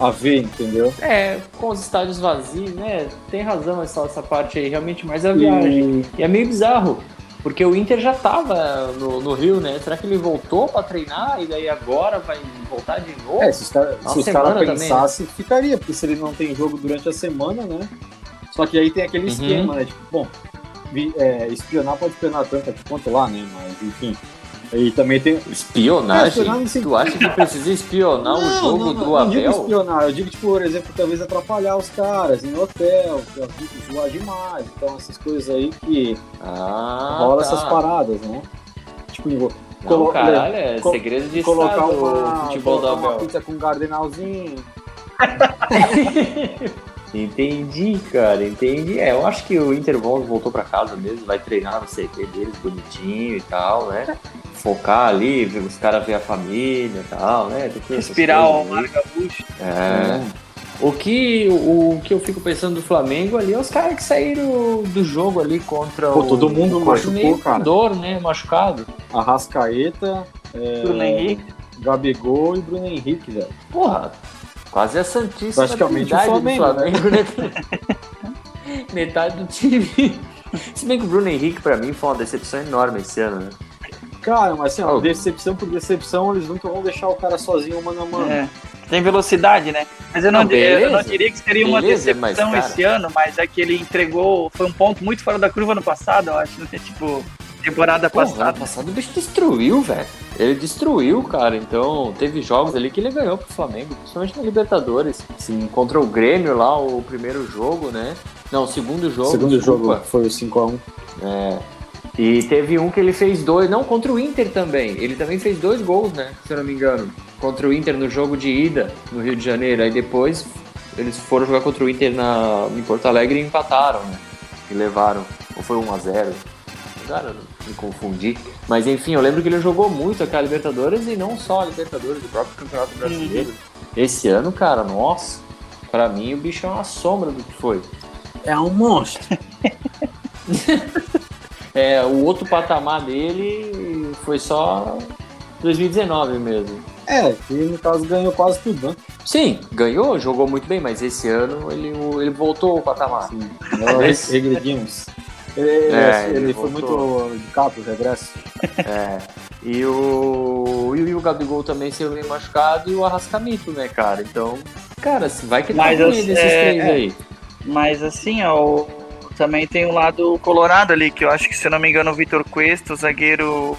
a 0.00 0.10
ver, 0.10 0.42
entendeu? 0.42 0.92
É, 1.00 1.38
com 1.58 1.68
os 1.68 1.80
estádios 1.80 2.18
vazios, 2.18 2.74
né? 2.74 3.08
Tem 3.30 3.42
razão 3.42 3.82
essa, 3.82 4.00
essa 4.02 4.22
parte 4.22 4.58
aí, 4.58 4.68
realmente 4.68 5.06
mais 5.06 5.26
a 5.26 5.32
viagem. 5.32 6.00
E... 6.16 6.20
e 6.20 6.22
é 6.22 6.28
meio 6.28 6.46
bizarro. 6.46 6.98
Porque 7.42 7.64
o 7.64 7.76
Inter 7.76 8.00
já 8.00 8.12
estava 8.12 8.88
no, 8.98 9.20
no, 9.20 9.32
Rio, 9.32 9.60
né? 9.60 9.78
Será 9.82 9.96
que 9.96 10.06
ele 10.06 10.16
voltou 10.16 10.66
para 10.66 10.82
treinar 10.82 11.40
e 11.40 11.46
daí 11.46 11.68
agora 11.68 12.18
vai 12.18 12.38
voltar 12.68 12.98
de 12.98 13.14
novo? 13.22 13.42
É, 13.42 13.52
se 13.52 13.62
os 13.62 13.68
caras 13.68 13.96
cara 14.32 14.58
pensassem, 14.58 15.24
né? 15.24 15.32
ficaria, 15.36 15.78
porque 15.78 15.92
se 15.92 16.04
ele 16.06 16.16
não 16.16 16.32
tem 16.34 16.54
jogo 16.54 16.76
durante 16.78 17.08
a 17.08 17.12
semana, 17.12 17.62
né? 17.62 17.88
Só 18.52 18.66
que 18.66 18.76
aí 18.76 18.90
tem 18.90 19.04
aquele 19.04 19.26
uhum. 19.26 19.32
esquema, 19.32 19.74
né? 19.76 19.84
Tipo, 19.84 20.00
bom, 20.10 20.26
é, 21.16 21.46
espionar 21.48 21.96
pode 21.96 22.14
espionar 22.14 22.44
tanto 22.44 22.70
aqui 22.70 22.80
quanto 22.88 23.08
lá, 23.08 23.28
né? 23.28 23.46
Mas 23.54 23.82
enfim. 23.82 24.16
E 24.72 24.90
também 24.90 25.18
tem. 25.18 25.38
Espionagem? 25.50 26.42
É, 26.42 26.80
tu 26.82 26.94
acha 26.94 27.16
que 27.16 27.28
precisa 27.30 27.70
espionar 27.70 28.38
não, 28.38 28.38
o 28.38 28.60
jogo 28.60 28.78
não, 28.78 28.92
não, 28.92 29.04
do 29.04 29.16
Abel? 29.16 29.24
Não 29.24 29.30
digo 29.30 29.50
espionar, 29.50 30.02
eu 30.02 30.12
digo, 30.12 30.30
tipo, 30.30 30.46
por 30.46 30.62
exemplo, 30.62 30.92
talvez 30.96 31.22
atrapalhar 31.22 31.76
os 31.76 31.88
caras 31.90 32.44
em 32.44 32.54
hotel, 32.56 33.22
zoar 33.90 34.10
demais. 34.10 34.66
Então, 34.76 34.96
essas 34.96 35.16
coisas 35.16 35.48
aí 35.54 35.70
que 35.86 36.18
ah, 36.40 37.16
rola 37.20 37.42
tá. 37.42 37.48
essas 37.48 37.64
paradas, 37.64 38.20
né? 38.20 38.42
Tipo, 39.12 39.28
não, 39.30 39.48
colo... 39.84 40.12
caralho, 40.12 40.54
é 40.54 40.78
segredo 40.78 41.28
de 41.30 41.42
colocar 41.42 41.74
estado, 41.74 41.92
uma, 41.92 42.46
futebol 42.46 42.80
colocar 42.80 43.08
uma 43.08 43.18
pizza 43.18 43.40
com 43.40 43.52
um 43.52 43.58
cardenalzinho. 43.58 44.56
Entendi, 47.14 47.98
cara, 48.12 48.44
entendi. 48.44 48.98
É, 48.98 49.12
eu 49.12 49.26
acho 49.26 49.44
que 49.46 49.58
o 49.58 49.72
Inter 49.72 49.98
voltou 49.98 50.52
para 50.52 50.62
casa 50.62 50.96
mesmo, 50.96 51.24
vai 51.24 51.38
treinar 51.38 51.80
no 51.80 51.86
CT 51.86 52.26
deles 52.26 52.54
bonitinho 52.62 53.36
e 53.36 53.40
tal, 53.40 53.88
né? 53.88 54.16
Focar 54.54 55.08
ali, 55.08 55.44
ver 55.44 55.60
os 55.60 55.76
caras 55.76 56.04
ver 56.04 56.14
a 56.14 56.20
família 56.20 57.00
e 57.00 57.04
tal, 57.08 57.48
né? 57.48 57.70
Respirar 57.88 58.50
o 58.50 58.64
mar 58.68 58.86
gaúcho. 58.88 59.44
É. 59.60 60.48
O 60.80 60.92
que, 60.92 61.48
o, 61.48 61.96
o, 61.96 62.00
que 62.04 62.14
eu 62.14 62.20
fico 62.20 62.40
pensando 62.40 62.76
do 62.76 62.82
Flamengo 62.82 63.36
ali 63.36 63.52
é 63.52 63.58
os 63.58 63.68
caras 63.68 63.96
que 63.96 64.02
saíram 64.02 64.84
do 64.84 65.02
jogo 65.02 65.40
ali 65.40 65.58
contra 65.58 66.12
Pô, 66.12 66.20
o. 66.20 66.26
todo 66.28 66.48
mundo 66.48 66.80
machucou, 66.80 67.38
cara. 67.38 67.64
Dor, 67.64 67.96
né? 67.96 68.20
Machucado. 68.20 68.86
Arrascaeta, 69.12 70.24
é, 70.54 70.82
Bruno 70.82 71.02
Henrique. 71.02 71.58
Gabigol 71.80 72.56
e 72.56 72.60
Bruno 72.60 72.86
Henrique, 72.86 73.30
velho. 73.30 73.48
Porra, 73.70 74.12
Quase 74.70 74.98
a 74.98 75.04
Santíssima 75.04 75.66
Praticamente 75.66 76.14
o 76.14 76.18
Flamengo, 76.18 76.64
do 76.64 76.74
Flamengo, 76.74 77.10
né? 77.10 77.26
né? 77.38 78.76
Metade 78.92 79.36
do 79.36 79.46
time. 79.46 80.20
Se 80.74 80.86
bem 80.86 80.98
que 80.98 81.04
o 81.04 81.08
Bruno 81.08 81.28
Henrique, 81.28 81.60
pra 81.60 81.76
mim, 81.76 81.92
foi 81.92 82.10
uma 82.10 82.16
decepção 82.16 82.60
enorme 82.60 83.00
esse 83.00 83.20
ano, 83.20 83.40
né? 83.40 83.50
Cara, 84.20 84.54
mas 84.54 84.72
assim, 84.72 84.82
ó, 84.82 84.98
decepção 85.00 85.54
por 85.54 85.68
decepção, 85.68 86.34
eles 86.34 86.48
nunca 86.48 86.68
vão 86.68 86.82
deixar 86.82 87.08
o 87.08 87.14
cara 87.14 87.38
sozinho 87.38 87.82
mano 87.82 88.02
a 88.02 88.06
mano. 88.06 88.30
É. 88.30 88.48
Tem 88.88 89.02
velocidade, 89.02 89.70
né? 89.70 89.86
Mas 90.12 90.24
eu 90.24 90.32
não, 90.32 90.44
não 90.44 90.50
eu 90.52 90.90
não 90.90 91.02
diria 91.02 91.30
que 91.30 91.38
seria 91.38 91.66
uma 91.66 91.80
beleza, 91.80 92.12
decepção 92.14 92.50
mas, 92.50 92.70
esse 92.70 92.82
ano, 92.82 93.08
mas 93.14 93.38
é 93.38 93.46
que 93.46 93.60
ele 93.60 93.76
entregou. 93.76 94.50
Foi 94.54 94.66
um 94.66 94.72
ponto 94.72 95.04
muito 95.04 95.22
fora 95.22 95.38
da 95.38 95.50
curva 95.50 95.74
no 95.74 95.82
passado, 95.82 96.28
eu 96.28 96.38
acho, 96.38 96.60
né? 96.60 96.78
Tipo, 96.78 97.24
temporada 97.62 98.10
Porra, 98.10 98.26
passada. 98.26 98.50
Ano 98.50 98.58
passado 98.58 98.88
o 98.88 98.92
bicho 98.92 99.10
destruiu, 99.14 99.82
velho. 99.82 100.06
Ele 100.38 100.54
destruiu, 100.54 101.22
cara. 101.24 101.56
Então, 101.56 102.14
teve 102.18 102.42
jogos 102.42 102.74
ali 102.74 102.90
que 102.90 103.00
ele 103.00 103.10
ganhou 103.10 103.36
pro 103.36 103.52
Flamengo, 103.52 103.94
principalmente 103.94 104.36
na 104.36 104.42
Libertadores. 104.42 105.22
Sim, 105.38 105.68
contra 105.72 106.00
o 106.00 106.06
Grêmio 106.06 106.56
lá, 106.56 106.78
o 106.78 107.02
primeiro 107.02 107.46
jogo, 107.46 107.90
né? 107.90 108.14
Não, 108.52 108.64
o 108.64 108.68
segundo 108.68 109.10
jogo. 109.10 109.30
Segundo 109.30 109.56
desculpa. 109.56 109.84
jogo 109.84 110.04
foi 110.04 110.26
o 110.26 110.30
5x1. 110.30 110.78
É. 111.22 111.58
E 112.18 112.42
teve 112.42 112.78
um 112.78 112.90
que 112.90 112.98
ele 112.98 113.12
fez 113.12 113.44
dois, 113.44 113.70
não, 113.70 113.84
contra 113.84 114.12
o 114.12 114.18
Inter 114.18 114.50
também. 114.50 114.90
Ele 114.98 115.14
também 115.14 115.38
fez 115.38 115.58
dois 115.58 115.80
gols, 115.80 116.12
né? 116.12 116.32
Se 116.46 116.52
eu 116.52 116.56
não 116.56 116.64
me 116.64 116.72
engano. 116.72 117.10
Contra 117.40 117.68
o 117.68 117.72
Inter 117.72 117.96
no 117.96 118.10
jogo 118.10 118.36
de 118.36 118.48
ida 118.48 118.92
no 119.12 119.22
Rio 119.22 119.36
de 119.36 119.44
Janeiro. 119.44 119.82
Aí 119.82 119.90
depois 119.90 120.44
eles 120.96 121.16
foram 121.16 121.46
jogar 121.46 121.60
contra 121.60 121.84
o 121.84 121.88
Inter 121.88 122.12
na, 122.12 122.68
em 122.76 122.82
Porto 122.82 123.06
Alegre 123.06 123.38
e 123.38 123.42
empataram, 123.42 124.00
né? 124.04 124.18
E 124.70 124.74
levaram. 124.74 125.24
Ou 125.56 125.62
foi 125.62 125.76
1 125.76 125.94
a 125.94 125.98
0 125.98 126.34
Cara, 127.06 127.36
me 127.68 127.74
confundi. 127.74 128.36
Mas 128.66 128.86
enfim, 128.86 129.14
eu 129.14 129.20
lembro 129.20 129.42
que 129.42 129.48
ele 129.48 129.60
jogou 129.60 129.88
muito 129.90 130.22
aquela 130.22 130.42
Libertadores 130.42 131.06
e 131.06 131.16
não 131.16 131.36
só 131.36 131.60
a 131.60 131.64
Libertadores, 131.66 132.24
o 132.24 132.28
próprio 132.28 132.56
Campeonato 132.56 132.98
Brasileiro. 132.98 133.48
Uhum. 133.50 133.54
Esse 133.96 134.28
ano, 134.28 134.50
cara, 134.52 134.82
nossa, 134.82 135.40
pra 135.90 136.08
mim 136.08 136.34
o 136.34 136.36
bicho 136.36 136.66
é 136.66 136.70
uma 136.70 136.84
sombra 136.84 137.30
do 137.30 137.42
que 137.42 137.52
foi. 137.52 137.80
É 138.44 138.58
um 138.58 138.70
monstro. 138.70 139.38
é, 141.74 142.02
o 142.04 142.24
outro 142.24 142.48
patamar 142.48 143.02
dele 143.02 144.12
foi 144.24 144.38
só 144.38 144.98
2019 145.60 146.38
mesmo. 146.38 146.80
É, 147.06 147.32
que 147.32 147.54
no 147.54 147.78
caso 147.78 148.04
ganhou 148.04 148.32
quase 148.32 148.60
tudo, 148.60 148.88
né? 148.88 148.96
Sim, 149.24 149.60
ganhou, 149.72 150.18
jogou 150.18 150.46
muito 150.46 150.66
bem, 150.68 150.78
mas 150.78 151.00
esse 151.00 151.26
ano 151.28 151.72
ele, 151.72 151.88
ele 152.20 152.30
voltou 152.30 152.72
ao 152.76 152.82
patamar. 152.82 153.28
Sim, 153.28 153.40
nós 153.78 154.28
regredimos. 154.30 155.06
Ele, 155.58 155.92
é, 155.92 156.26
ele, 156.28 156.38
ele 156.38 156.54
foi 156.54 156.70
muito 156.70 157.32
de 157.36 157.52
capo, 157.52 157.82
regresso. 157.82 158.32
É. 158.78 159.18
E 159.60 159.84
o, 159.84 160.94
e 160.96 161.12
o 161.12 161.20
Gabigol 161.20 161.64
também 161.64 161.90
saiu 161.90 162.12
bem 162.12 162.24
machucado 162.24 162.90
e 162.90 162.94
o 162.94 163.04
Arrascamento, 163.04 163.72
né, 163.72 163.88
cara? 163.88 164.22
Então, 164.22 164.56
cara, 165.02 165.28
vai 165.44 165.64
que 165.64 165.74
tá 165.74 165.88
ruim 165.88 166.24
desses 166.24 166.38
é, 166.38 166.70
três 166.70 166.84
é. 166.84 166.90
aí. 166.90 167.12
Mas 167.64 168.00
assim, 168.00 168.40
ó, 168.44 168.84
também 169.36 169.66
tem 169.66 169.84
o 169.84 169.88
um 169.88 169.92
lado 169.94 170.38
colorado 170.42 170.92
ali, 170.92 171.10
que 171.10 171.24
eu 171.24 171.30
acho 171.30 171.48
que, 171.48 171.56
se 171.56 171.66
eu 171.66 171.72
não 171.72 171.80
me 171.80 171.90
engano, 171.90 172.12
o 172.12 172.14
Vitor 172.14 172.44
Cuesta, 172.44 172.92
o 172.92 172.96
zagueiro 172.96 173.76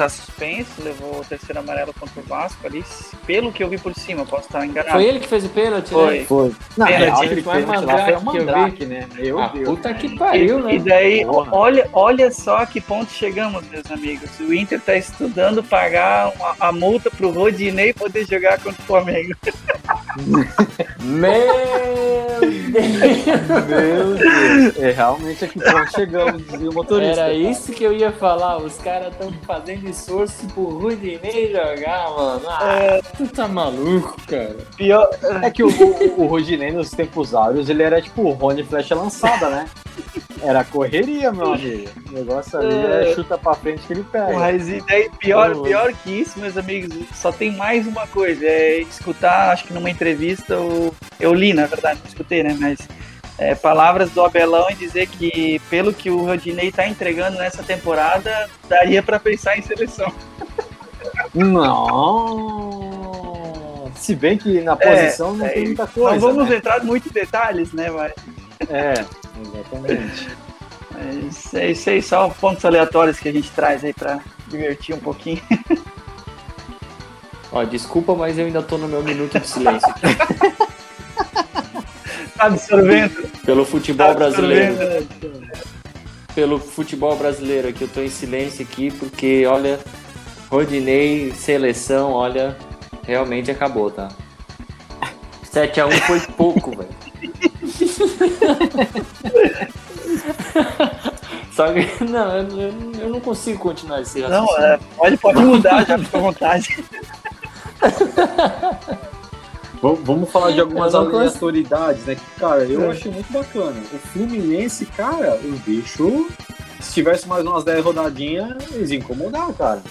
tá 0.00 0.08
suspenso, 0.08 0.70
levou 0.82 1.20
o 1.20 1.24
terceiro 1.24 1.60
amarelo 1.60 1.92
contra 1.92 2.20
o 2.20 2.24
Vasco 2.24 2.66
ali. 2.66 2.82
Pelo 3.26 3.52
que 3.52 3.62
eu 3.62 3.68
vi 3.68 3.76
por 3.76 3.94
cima, 3.94 4.24
posso 4.24 4.46
estar 4.46 4.64
enganado. 4.64 4.92
Foi 4.94 5.04
ele 5.04 5.20
que 5.20 5.28
fez 5.28 5.44
o 5.44 5.48
pênalti, 5.50 5.90
Foi. 5.90 6.18
né? 6.20 6.24
Foi. 6.24 6.52
Não, 6.76 6.86
Pênalti, 6.86 7.04
real, 7.10 7.24
ele 7.24 7.42
foi 7.42 7.54
pênalti 7.62 7.84
lá 7.84 8.04
foi 8.04 8.12
mandrake 8.14 8.16
um 8.16 8.30
que 8.32 8.36
eu 8.38 8.40
vi. 8.40 8.46
mandrake, 8.50 8.86
né? 8.86 9.08
Meu 9.14 9.38
Ah, 9.38 9.48
Deus. 9.48 9.68
puta 9.68 9.92
que 9.94 10.16
pariu, 10.16 10.70
E 10.70 10.78
né? 10.78 10.84
daí, 10.84 11.24
Porra. 11.26 11.54
olha, 11.54 11.90
olha 11.92 12.30
só 12.30 12.56
a 12.58 12.66
que 12.66 12.80
ponto 12.80 13.12
chegamos, 13.12 13.62
meus 13.68 13.90
amigos. 13.90 14.30
O 14.40 14.54
Inter 14.54 14.80
tá 14.80 14.94
estudando 14.96 15.62
pagar 15.62 16.32
uma- 16.34 16.56
a 16.58 16.72
multa 16.72 17.10
pro 17.10 17.30
Rodinei 17.30 17.92
poder 17.92 18.26
jogar 18.26 18.58
contra 18.58 18.80
o 18.82 18.86
Flamengo. 18.86 19.34
Meu 21.00 21.32
Deus! 21.40 22.60
Meu 22.70 24.14
Deus. 24.14 24.76
É 24.78 24.92
realmente 24.92 25.44
aqui 25.44 25.58
ponto 25.58 25.90
chegamos, 25.94 26.46
dizia 26.46 26.70
o 26.70 26.74
motorista. 26.74 27.20
Era 27.20 27.32
isso 27.34 27.72
que 27.72 27.84
eu 27.84 27.92
ia 27.92 28.12
falar. 28.12 28.58
Os 28.58 28.76
caras 28.78 29.12
estão 29.12 29.32
fazendo 29.46 29.88
esforço 29.88 30.46
pro 30.48 30.64
Rudinei 30.64 31.52
jogar, 31.52 32.10
mano. 32.10 32.42
Ah, 32.48 33.00
tu 33.16 33.26
tá 33.28 33.48
maluco, 33.48 34.16
cara. 34.26 34.56
Pior, 34.76 35.08
É 35.42 35.50
que 35.50 35.62
o, 35.62 35.68
o, 35.68 36.22
o 36.22 36.26
Rodinei 36.26 36.70
nos 36.70 36.90
tempos 36.90 37.34
áureos, 37.34 37.68
ele 37.68 37.82
era 37.82 38.00
tipo 38.00 38.22
o 38.22 38.30
Rony 38.30 38.62
Flecha 38.64 38.94
lançada, 38.94 39.50
né? 39.50 39.66
Era 40.42 40.64
correria, 40.64 41.32
meu 41.32 41.52
amigo. 41.52 41.90
O 42.08 42.12
negócio 42.12 42.58
ali 42.58 42.74
é 42.74 43.14
chuta 43.14 43.36
pra 43.36 43.54
frente 43.54 43.82
que 43.86 43.92
ele 43.92 44.04
pega. 44.04 44.32
mas 44.32 44.68
e 44.68 44.80
daí, 44.86 45.10
pior, 45.18 45.54
pior 45.62 45.92
que 45.92 46.10
isso, 46.10 46.38
meus 46.38 46.56
amigos, 46.56 46.94
só 47.14 47.30
tem 47.30 47.52
mais 47.52 47.86
uma 47.86 48.06
coisa. 48.06 48.46
É 48.46 48.78
escutar, 48.80 49.52
acho 49.52 49.64
que 49.64 49.72
numa 49.74 49.90
entrevista, 49.90 50.58
o... 50.58 50.94
eu 51.18 51.34
li, 51.34 51.52
na 51.52 51.66
verdade, 51.66 52.00
não 52.00 52.08
escutei, 52.08 52.42
né? 52.42 52.56
Mas 52.58 52.78
é, 53.38 53.54
palavras 53.54 54.10
do 54.10 54.22
Abelão 54.22 54.70
e 54.70 54.74
dizer 54.74 55.06
que, 55.08 55.58
pelo 55.70 55.94
que 55.94 56.10
o 56.10 56.24
Rodinei 56.24 56.70
tá 56.70 56.86
entregando 56.86 57.38
nessa 57.38 57.62
temporada, 57.62 58.48
daria 58.68 59.02
pra 59.02 59.18
pensar 59.18 59.58
em 59.58 59.62
seleção. 59.62 60.12
Não. 61.34 62.90
Se 63.94 64.14
bem 64.14 64.36
que 64.36 64.60
na 64.60 64.76
posição 64.76 65.34
não 65.34 65.46
é, 65.46 65.50
tem 65.50 65.64
muita 65.66 65.86
coisa. 65.86 66.12
Não 66.12 66.20
vamos 66.20 66.48
né? 66.48 66.56
entrar 66.56 66.82
em 66.82 66.86
muitos 66.86 67.12
detalhes, 67.12 67.72
né? 67.72 67.90
Mas 67.90 68.12
É, 68.68 68.92
exatamente. 69.42 70.28
é 70.96 71.14
isso, 71.14 71.56
é 71.56 71.70
isso 71.70 71.90
aí, 71.90 72.02
só 72.02 72.28
pontos 72.28 72.64
aleatórios 72.64 73.18
que 73.18 73.28
a 73.28 73.32
gente 73.32 73.50
traz 73.50 73.84
aí 73.84 73.92
pra 73.92 74.20
divertir 74.48 74.94
um 74.94 75.00
pouquinho. 75.00 75.42
Ó, 77.52 77.64
desculpa, 77.64 78.14
mas 78.14 78.38
eu 78.38 78.46
ainda 78.46 78.62
tô 78.62 78.78
no 78.78 78.86
meu 78.86 79.02
minuto 79.02 79.38
de 79.38 79.46
silêncio. 79.46 79.88
Tá 82.40 82.46
absorvendo? 82.46 83.30
Pelo 83.44 83.66
futebol 83.66 84.06
Tá 84.08 84.14
brasileiro. 84.14 85.06
Pelo 86.34 86.58
futebol 86.58 87.14
brasileiro 87.14 87.68
aqui, 87.68 87.82
eu 87.82 87.88
tô 87.88 88.00
em 88.00 88.08
silêncio 88.08 88.64
aqui 88.64 88.90
porque, 88.90 89.44
olha, 89.44 89.78
Rodinei, 90.50 91.32
seleção, 91.32 92.12
olha, 92.12 92.56
realmente 93.06 93.50
acabou, 93.50 93.90
tá? 93.90 94.08
7x1 95.52 96.00
foi 96.06 96.20
pouco, 96.34 96.70
velho. 96.70 96.88
Só 101.54 101.72
que, 101.72 102.04
não, 102.04 102.36
eu, 102.38 102.48
eu- 103.00 103.08
não 103.10 103.20
consigo 103.20 103.58
continuar 103.58 104.00
esse 104.02 104.20
Não, 104.20 104.46
é, 104.58 104.78
pode, 104.96 105.16
pode 105.18 105.38
mudar 105.40 105.84
já, 105.86 105.98
fica 105.98 106.16
à 106.16 106.20
vontade. 106.20 106.84
Vamos, 109.82 110.00
vamos 110.04 110.30
falar 110.30 110.50
de 110.50 110.60
algumas 110.60 110.92
consigo. 110.92 111.16
aleatoriedades, 111.16 112.04
né? 112.04 112.14
Que, 112.14 112.20
cara, 112.38 112.64
eu 112.64 112.84
É. 112.84 112.88
achei 112.90 113.10
muito 113.10 113.32
bacana. 113.32 113.80
O 113.94 113.98
Fluminense, 113.98 114.84
cara, 114.84 115.40
o 115.42 115.52
bicho. 115.64 116.26
Se 116.80 116.92
tivesse 116.92 117.26
mais 117.26 117.46
umas 117.46 117.64
10 117.64 117.82
rodadinhas, 117.82 118.56
eles 118.72 118.90
iam 118.90 118.98
incomodar, 119.00 119.50
cara. 119.54 119.82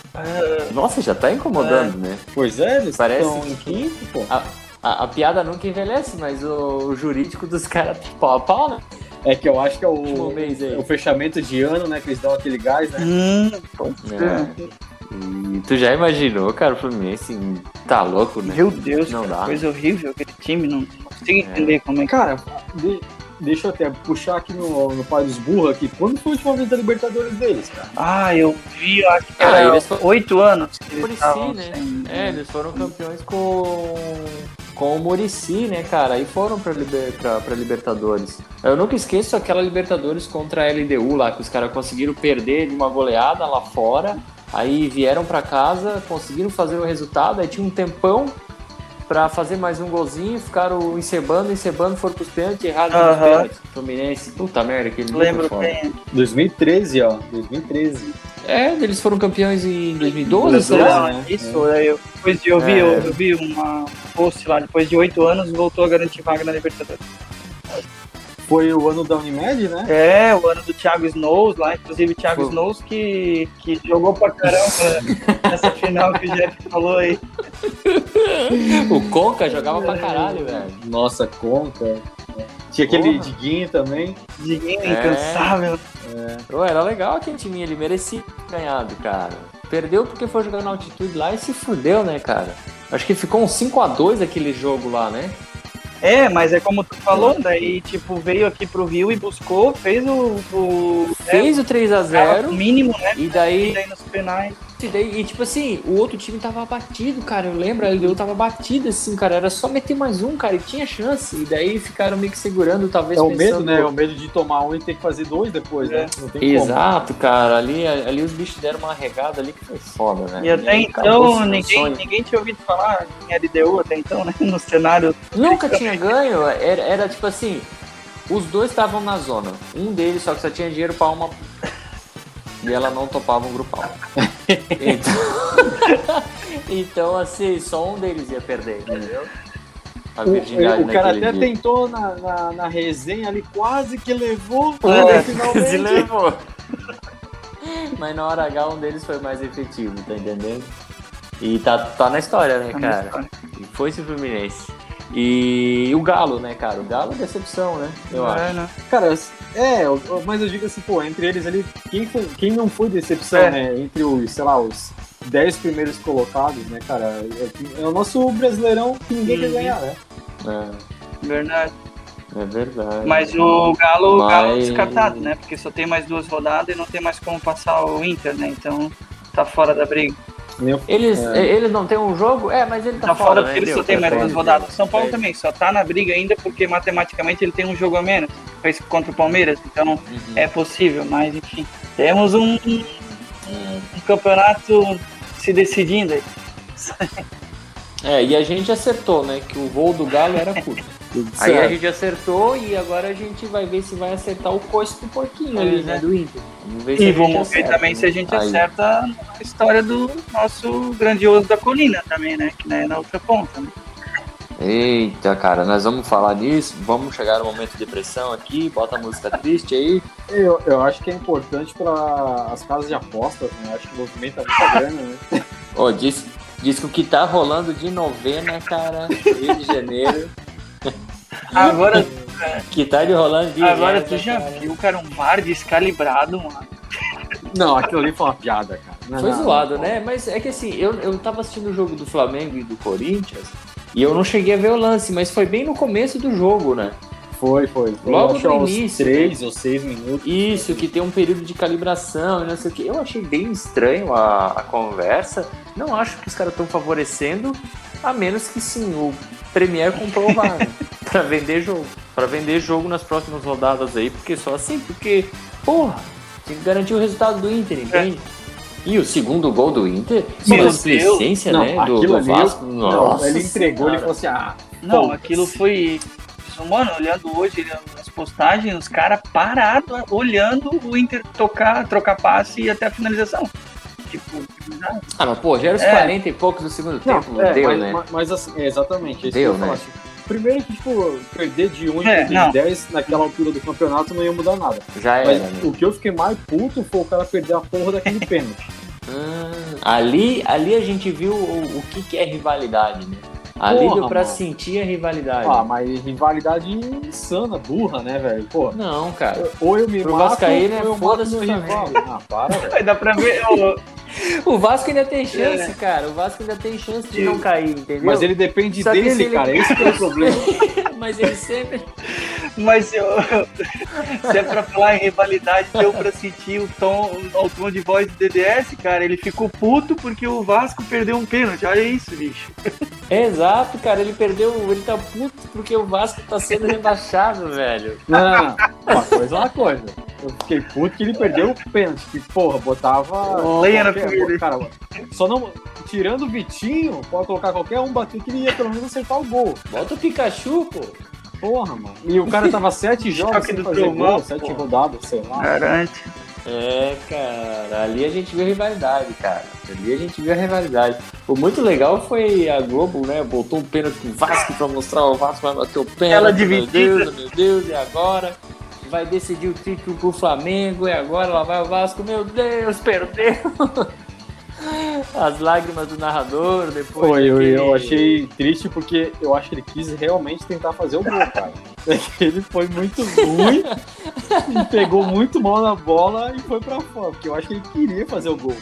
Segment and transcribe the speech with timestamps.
[0.73, 2.15] Nossa, já tá incomodando, né?
[2.35, 4.23] Pois é, eles Parece estão que- em quinto, pô.
[4.29, 4.43] A,
[4.81, 8.69] a- a piada nunca envelhece, mas o, o jurídico dos caras tá pau a pau,
[8.69, 8.79] né?
[9.25, 10.77] É que eu acho que é o, mês aí.
[10.77, 11.99] o fechamento de ano, né?
[11.99, 12.99] Que eles dão aquele gás, né?
[13.01, 13.51] Hum,
[14.13, 14.79] É.
[15.55, 17.37] E tu já imaginou, cara, o Fluminense
[17.87, 18.53] tá louco, né?
[18.55, 19.45] Meu Deus, Não cara, dá.
[19.47, 22.11] coisa horrível aquele time, não, não consigo entender como é que.
[22.11, 22.35] Cara,
[22.75, 23.01] de-
[23.41, 25.89] deixa eu até puxar aqui no, no pai dos burros aqui.
[25.97, 27.89] Quando foi a última vez da Libertadores deles, cara?
[27.97, 31.71] Ah, eu vi, eu acho que era eles foram- oito anos que eles estavam né?
[31.73, 33.95] sem- É, eles foram campeões com,
[34.79, 36.13] com o Murici, né, cara?
[36.13, 38.39] Aí foram pra, liber, pra, pra Libertadores.
[38.63, 42.73] Eu nunca esqueço aquela Libertadores contra a LDU lá, que os caras conseguiram perder de
[42.75, 44.17] uma goleada lá fora.
[44.53, 48.25] Aí vieram pra casa, conseguiram fazer o resultado, aí tinha um tempão
[49.05, 53.19] pra fazer mais um golzinho, ficaram encebando, encebando, foram pros pênaltis, errados nos Aham.
[53.31, 53.57] pênaltis.
[53.73, 55.91] Fluminense, puta merda, aquele Lembro bem.
[56.13, 57.17] 2013, ó.
[57.31, 58.13] 2013.
[58.49, 61.03] É, eles foram campeões em 2012, Brasil, será?
[61.13, 61.25] né?
[61.29, 62.81] Isso, aí eu, depois de eu vi, É.
[62.81, 66.51] eu, eu vi uma post lá, depois de oito anos voltou a garantir vaga na
[66.51, 66.99] Libertadores.
[68.47, 69.85] Foi o ano da Unimed, né?
[69.87, 72.49] É, o ano do Thiago Snows lá, inclusive o Thiago Foi.
[72.49, 75.03] Snows que, que jogou pra caramba
[75.47, 77.19] nessa final que o Jeff falou aí.
[78.89, 80.63] O Conca jogava pra caralho, velho.
[80.87, 81.97] Nossa, Conca.
[82.71, 83.19] Tinha aquele Porra.
[83.23, 84.15] Diguinho também.
[84.39, 84.91] Diguinho É.
[84.91, 85.79] incansável.
[86.47, 89.33] Pô, era legal aquele time, ele merecia ter ganhado, cara.
[89.69, 92.53] Perdeu porque foi jogar na altitude lá e se fudeu, né, cara?
[92.91, 95.29] Acho que ficou um 5x2 aquele jogo lá, né?
[96.01, 100.07] É, mas é como tu falou, daí tipo, veio aqui pro Rio e buscou, fez
[100.07, 100.39] o.
[100.53, 103.13] o Fez o é, 3x0 o mínimo, né?
[103.17, 104.53] e E daí, daí nos penais.
[104.85, 107.47] E daí, e tipo assim, o outro time tava batido, cara.
[107.47, 109.35] Eu lembro, a LDU tava batida assim, cara.
[109.35, 111.35] Era só meter mais um, cara, e tinha chance.
[111.35, 113.37] E daí ficaram meio que segurando, talvez É o pensando...
[113.37, 113.81] medo, né?
[113.81, 116.05] É o medo de tomar um e ter que fazer dois depois, né?
[116.19, 116.63] Não tem como.
[116.63, 117.57] Exato, cara.
[117.57, 120.41] Ali, ali os bichos deram uma regada ali que foi foda, né?
[120.43, 124.33] E até aí acabou então ninguém, ninguém tinha ouvido falar em LDU até então, né?
[124.39, 125.13] No cenário.
[125.35, 127.61] Nunca tinha ganho, era, era tipo assim,
[128.29, 129.51] os dois estavam na zona.
[129.75, 131.29] Um deles só que só tinha dinheiro pra uma.
[132.63, 133.83] E ela não topava um grupal.
[134.79, 135.13] Então,
[136.67, 139.23] então assim, só um deles ia perder, entendeu?
[140.17, 141.39] A virgindade O, o cara até dia.
[141.39, 144.75] tentou na, na, na resenha ali, quase que levou.
[144.83, 145.77] É, né, finalmente.
[145.77, 146.33] levou.
[147.97, 150.63] Mas na hora H um deles foi mais efetivo, tá entendendo?
[151.41, 153.05] E tá, tá na história, né, Tá cara?
[153.05, 153.29] história.
[153.59, 154.71] E foi esse Fluminense.
[155.13, 156.79] E o Galo, né, cara?
[156.79, 157.91] O Galo é decepção, né?
[158.11, 158.43] Eu acho.
[158.43, 158.69] É, né?
[158.91, 159.13] Cara,
[159.55, 159.81] é,
[160.25, 163.49] mas eu digo assim, pô, entre eles ali, quem, foi, quem não foi decepção, É.
[163.51, 163.79] né?
[163.79, 164.91] Entre os, sei lá, os
[165.25, 167.25] 10 primeiros colocados, né, cara?
[167.77, 169.53] É, é o nosso brasileirão que ninguém quer Uhum.
[169.53, 169.95] ganhar, né?
[171.23, 171.73] Verdade.
[172.35, 173.05] É, é verdade.
[173.07, 175.35] Mas o Galo, o Galo Mas- descartado, né?
[175.35, 178.49] Porque só tem mais duas rodadas e não tem mais como passar o Inter, né?
[178.49, 178.91] Então
[179.33, 180.15] tá fora da briga.
[180.59, 181.45] Meu- Eles, É.
[181.45, 182.51] eles não têm um jogo?
[182.51, 183.47] É, mas ele tá, Tá fora né?
[183.47, 184.25] porque ele Deu, só tem mais fora.
[184.25, 184.73] duas rodadas.
[184.73, 185.09] São Paulo É.
[185.11, 188.29] também só tá na briga ainda porque matematicamente ele tem um jogo a menos.
[188.61, 189.99] Fez contra o Palmeiras, então Uhum.
[190.35, 191.65] é possível, mas enfim.
[191.95, 194.99] Temos um, um campeonato
[195.37, 196.23] se decidindo aí.
[198.03, 199.41] É, e a gente acertou, né?
[199.47, 200.83] Que o voo do Galo era curto.
[201.11, 201.69] Tudo Aí a certo.
[201.73, 205.59] gente acertou e agora a gente vai ver se vai acertar o coice do porquinho
[205.59, 205.95] ali, né?
[205.95, 205.99] é.
[205.99, 206.41] Do Inter.
[206.67, 207.99] Vamos ver se E a vamos ver também né?
[207.99, 208.47] se a gente Aí.
[208.47, 208.83] acerta
[209.39, 212.51] a história do nosso grandioso da colina também, né?
[212.57, 213.59] Que né, na outra ponta.
[213.59, 213.67] Né?
[214.61, 216.75] Eita, cara, nós vamos falar disso.
[216.81, 218.69] Vamos chegar no momento de depressão aqui.
[218.69, 220.03] Bota a música triste aí.
[220.27, 223.69] Eu, eu acho que é importante para as casas de apostas, né?
[223.71, 225.01] Eu acho que movimenta muita grana,
[225.31, 225.43] né?
[225.75, 226.25] Ó, diz,
[226.61, 230.29] diz que o que tá rolando de novena, cara, Rio de Janeiro.
[231.53, 232.05] Agora,
[232.71, 236.67] Que tá de rolando de agora tu já viu, cara, um VAR descalibrado, mano.
[237.57, 238.97] Não, aquilo ali foi uma piada, cara.
[239.09, 239.81] Não, Foi não, zoado, não.
[239.81, 240.01] né?
[240.05, 243.47] Mas é que assim, eu, eu tava assistindo o jogo do Flamengo e do Corinthians
[243.95, 246.75] e eu não cheguei a ver o lance, mas foi bem no começo do jogo,
[246.75, 246.91] né?
[247.39, 247.93] Foi, foi.
[247.95, 248.11] foi.
[248.11, 250.27] Logo no aos início, Três ou seis minutos.
[250.27, 252.85] Isso, que tem um período de calibração e não sei o que.
[252.85, 255.47] Eu achei bem estranho a, a conversa.
[255.75, 257.53] Não acho que os caras estão favorecendo,
[258.03, 259.13] a menos que sim, o
[259.53, 260.27] Premier comprou
[261.09, 261.85] pra vender jogo.
[262.15, 265.25] Pra vender jogo nas próximas rodadas aí, porque só assim, porque,
[265.63, 265.95] porra,
[266.45, 268.19] tem que garantir o resultado do Inter, entende?
[268.85, 271.85] E o segundo gol do Inter, uma displicência, Não, né?
[271.85, 272.65] Do, do ali, Vasco.
[272.65, 273.99] Não, Nossa ele entregou, ele Senhora.
[273.99, 275.99] falou assim, ah, Não, Pô, aquilo foi.
[276.67, 277.65] Mano, olhando hoje
[277.97, 283.49] as postagens, os caras parados, olhando o Inter tocar, trocar passe e até a finalização.
[284.09, 284.41] Tipo,
[284.79, 285.89] já- Ah, mas pô, já era os É.
[285.91, 287.91] 40 e poucos do segundo Não, tempo, é, deu, mas, né?
[287.93, 289.27] mas- mas assim, é exatamente.
[289.27, 289.65] isso Deu, que eu ia né?
[289.65, 292.47] falar, tipo, Primeiro que, tipo, perder de 1 É, e não.
[292.47, 294.77] de 10 naquela altura do campeonato não ia mudar nada.
[295.01, 295.59] Já era, Mas né?
[295.63, 298.67] o que eu fiquei mais puto foi o cara perder a porra daquele pênalti.
[299.81, 303.17] Ah, ali, ali a gente viu o, o que, que é rivalidade, né?
[303.59, 304.33] Ali Porra, deu pra mano.
[304.35, 305.47] sentir a rivalidade.
[305.49, 308.43] Ah, mas rivalidade insana, burra, né, velho?
[308.45, 309.51] Pô, Não, cara.
[309.59, 311.89] ou eu me Pro mato, Vascaíno é ou eu mato foda-se meu o rival.
[312.07, 312.85] Ah, para, velho.
[312.85, 313.41] Dar pra ver.
[314.45, 315.25] O Vasco ainda tem É.
[315.25, 316.07] chance, cara.
[316.07, 318.03] O Vasco ainda tem chance de não cair, entendeu?
[318.03, 319.55] Mas ele depende Só dele, se ele- cara.
[319.55, 320.35] Esse que é o problema.
[320.97, 321.81] Mas ele sempre.
[322.57, 323.05] Mas eu,
[324.29, 327.09] se é pra falar em rivalidade, deu pra sentir o tom,
[327.41, 329.05] o tom de voz do DDS, cara.
[329.05, 331.65] Ele ficou puto porque o Vasco perdeu um pênalti.
[331.65, 332.51] Olha isso, bicho.
[333.09, 334.01] Exato, cara.
[334.01, 334.53] Ele perdeu.
[334.69, 337.97] Ele tá puto porque o Vasco tá sendo rebaixado, velho.
[338.07, 338.55] Não, não, não.
[338.95, 339.83] Uma coisa é uma coisa.
[340.21, 342.05] Eu fiquei puto que ele perdeu o pênalti.
[342.11, 343.59] Que, porra, botava.
[343.61, 344.39] Lenha na fogueira.
[344.39, 344.59] Cara,
[345.11, 345.49] só não.
[345.87, 349.25] Tirando o Vitinho, pode colocar qualquer um bater que ele ia pelo menos acertar o
[349.25, 349.53] gol.
[349.71, 350.81] Bota o Pikachu, pô.
[351.39, 351.95] Porra, mano.
[352.05, 354.53] E o cara tava sete jogos sem do fazer gol, sete pô.
[354.53, 355.41] rodadas, sei lá.
[355.41, 356.03] Garante.
[356.45, 359.43] É, cara, ali a gente viu a rivalidade, cara.
[359.69, 360.97] Ali a gente viu a rivalidade.
[361.27, 363.23] O muito legal foi a Globo, né?
[363.23, 366.13] Botou um pênalti pro Vasco pra mostrar o Vasco vai bater o pênalti.
[366.13, 366.71] Ela Meu dividida.
[366.71, 368.35] Deus, meu Deus, e agora?
[368.89, 373.35] Vai decidir o título pro Flamengo, e agora lá vai o Vasco, meu Deus, perdeu!
[375.15, 377.09] As lágrimas do narrador depois.
[377.09, 381.03] Foi, eu, eu achei triste porque eu acho que ele quis realmente tentar fazer o
[381.03, 381.53] gol, cara.
[381.87, 383.63] É que ele foi muito ruim
[384.49, 387.63] e pegou muito mal na bola e foi pra fora, porque eu acho que ele
[387.71, 388.55] queria fazer o gol.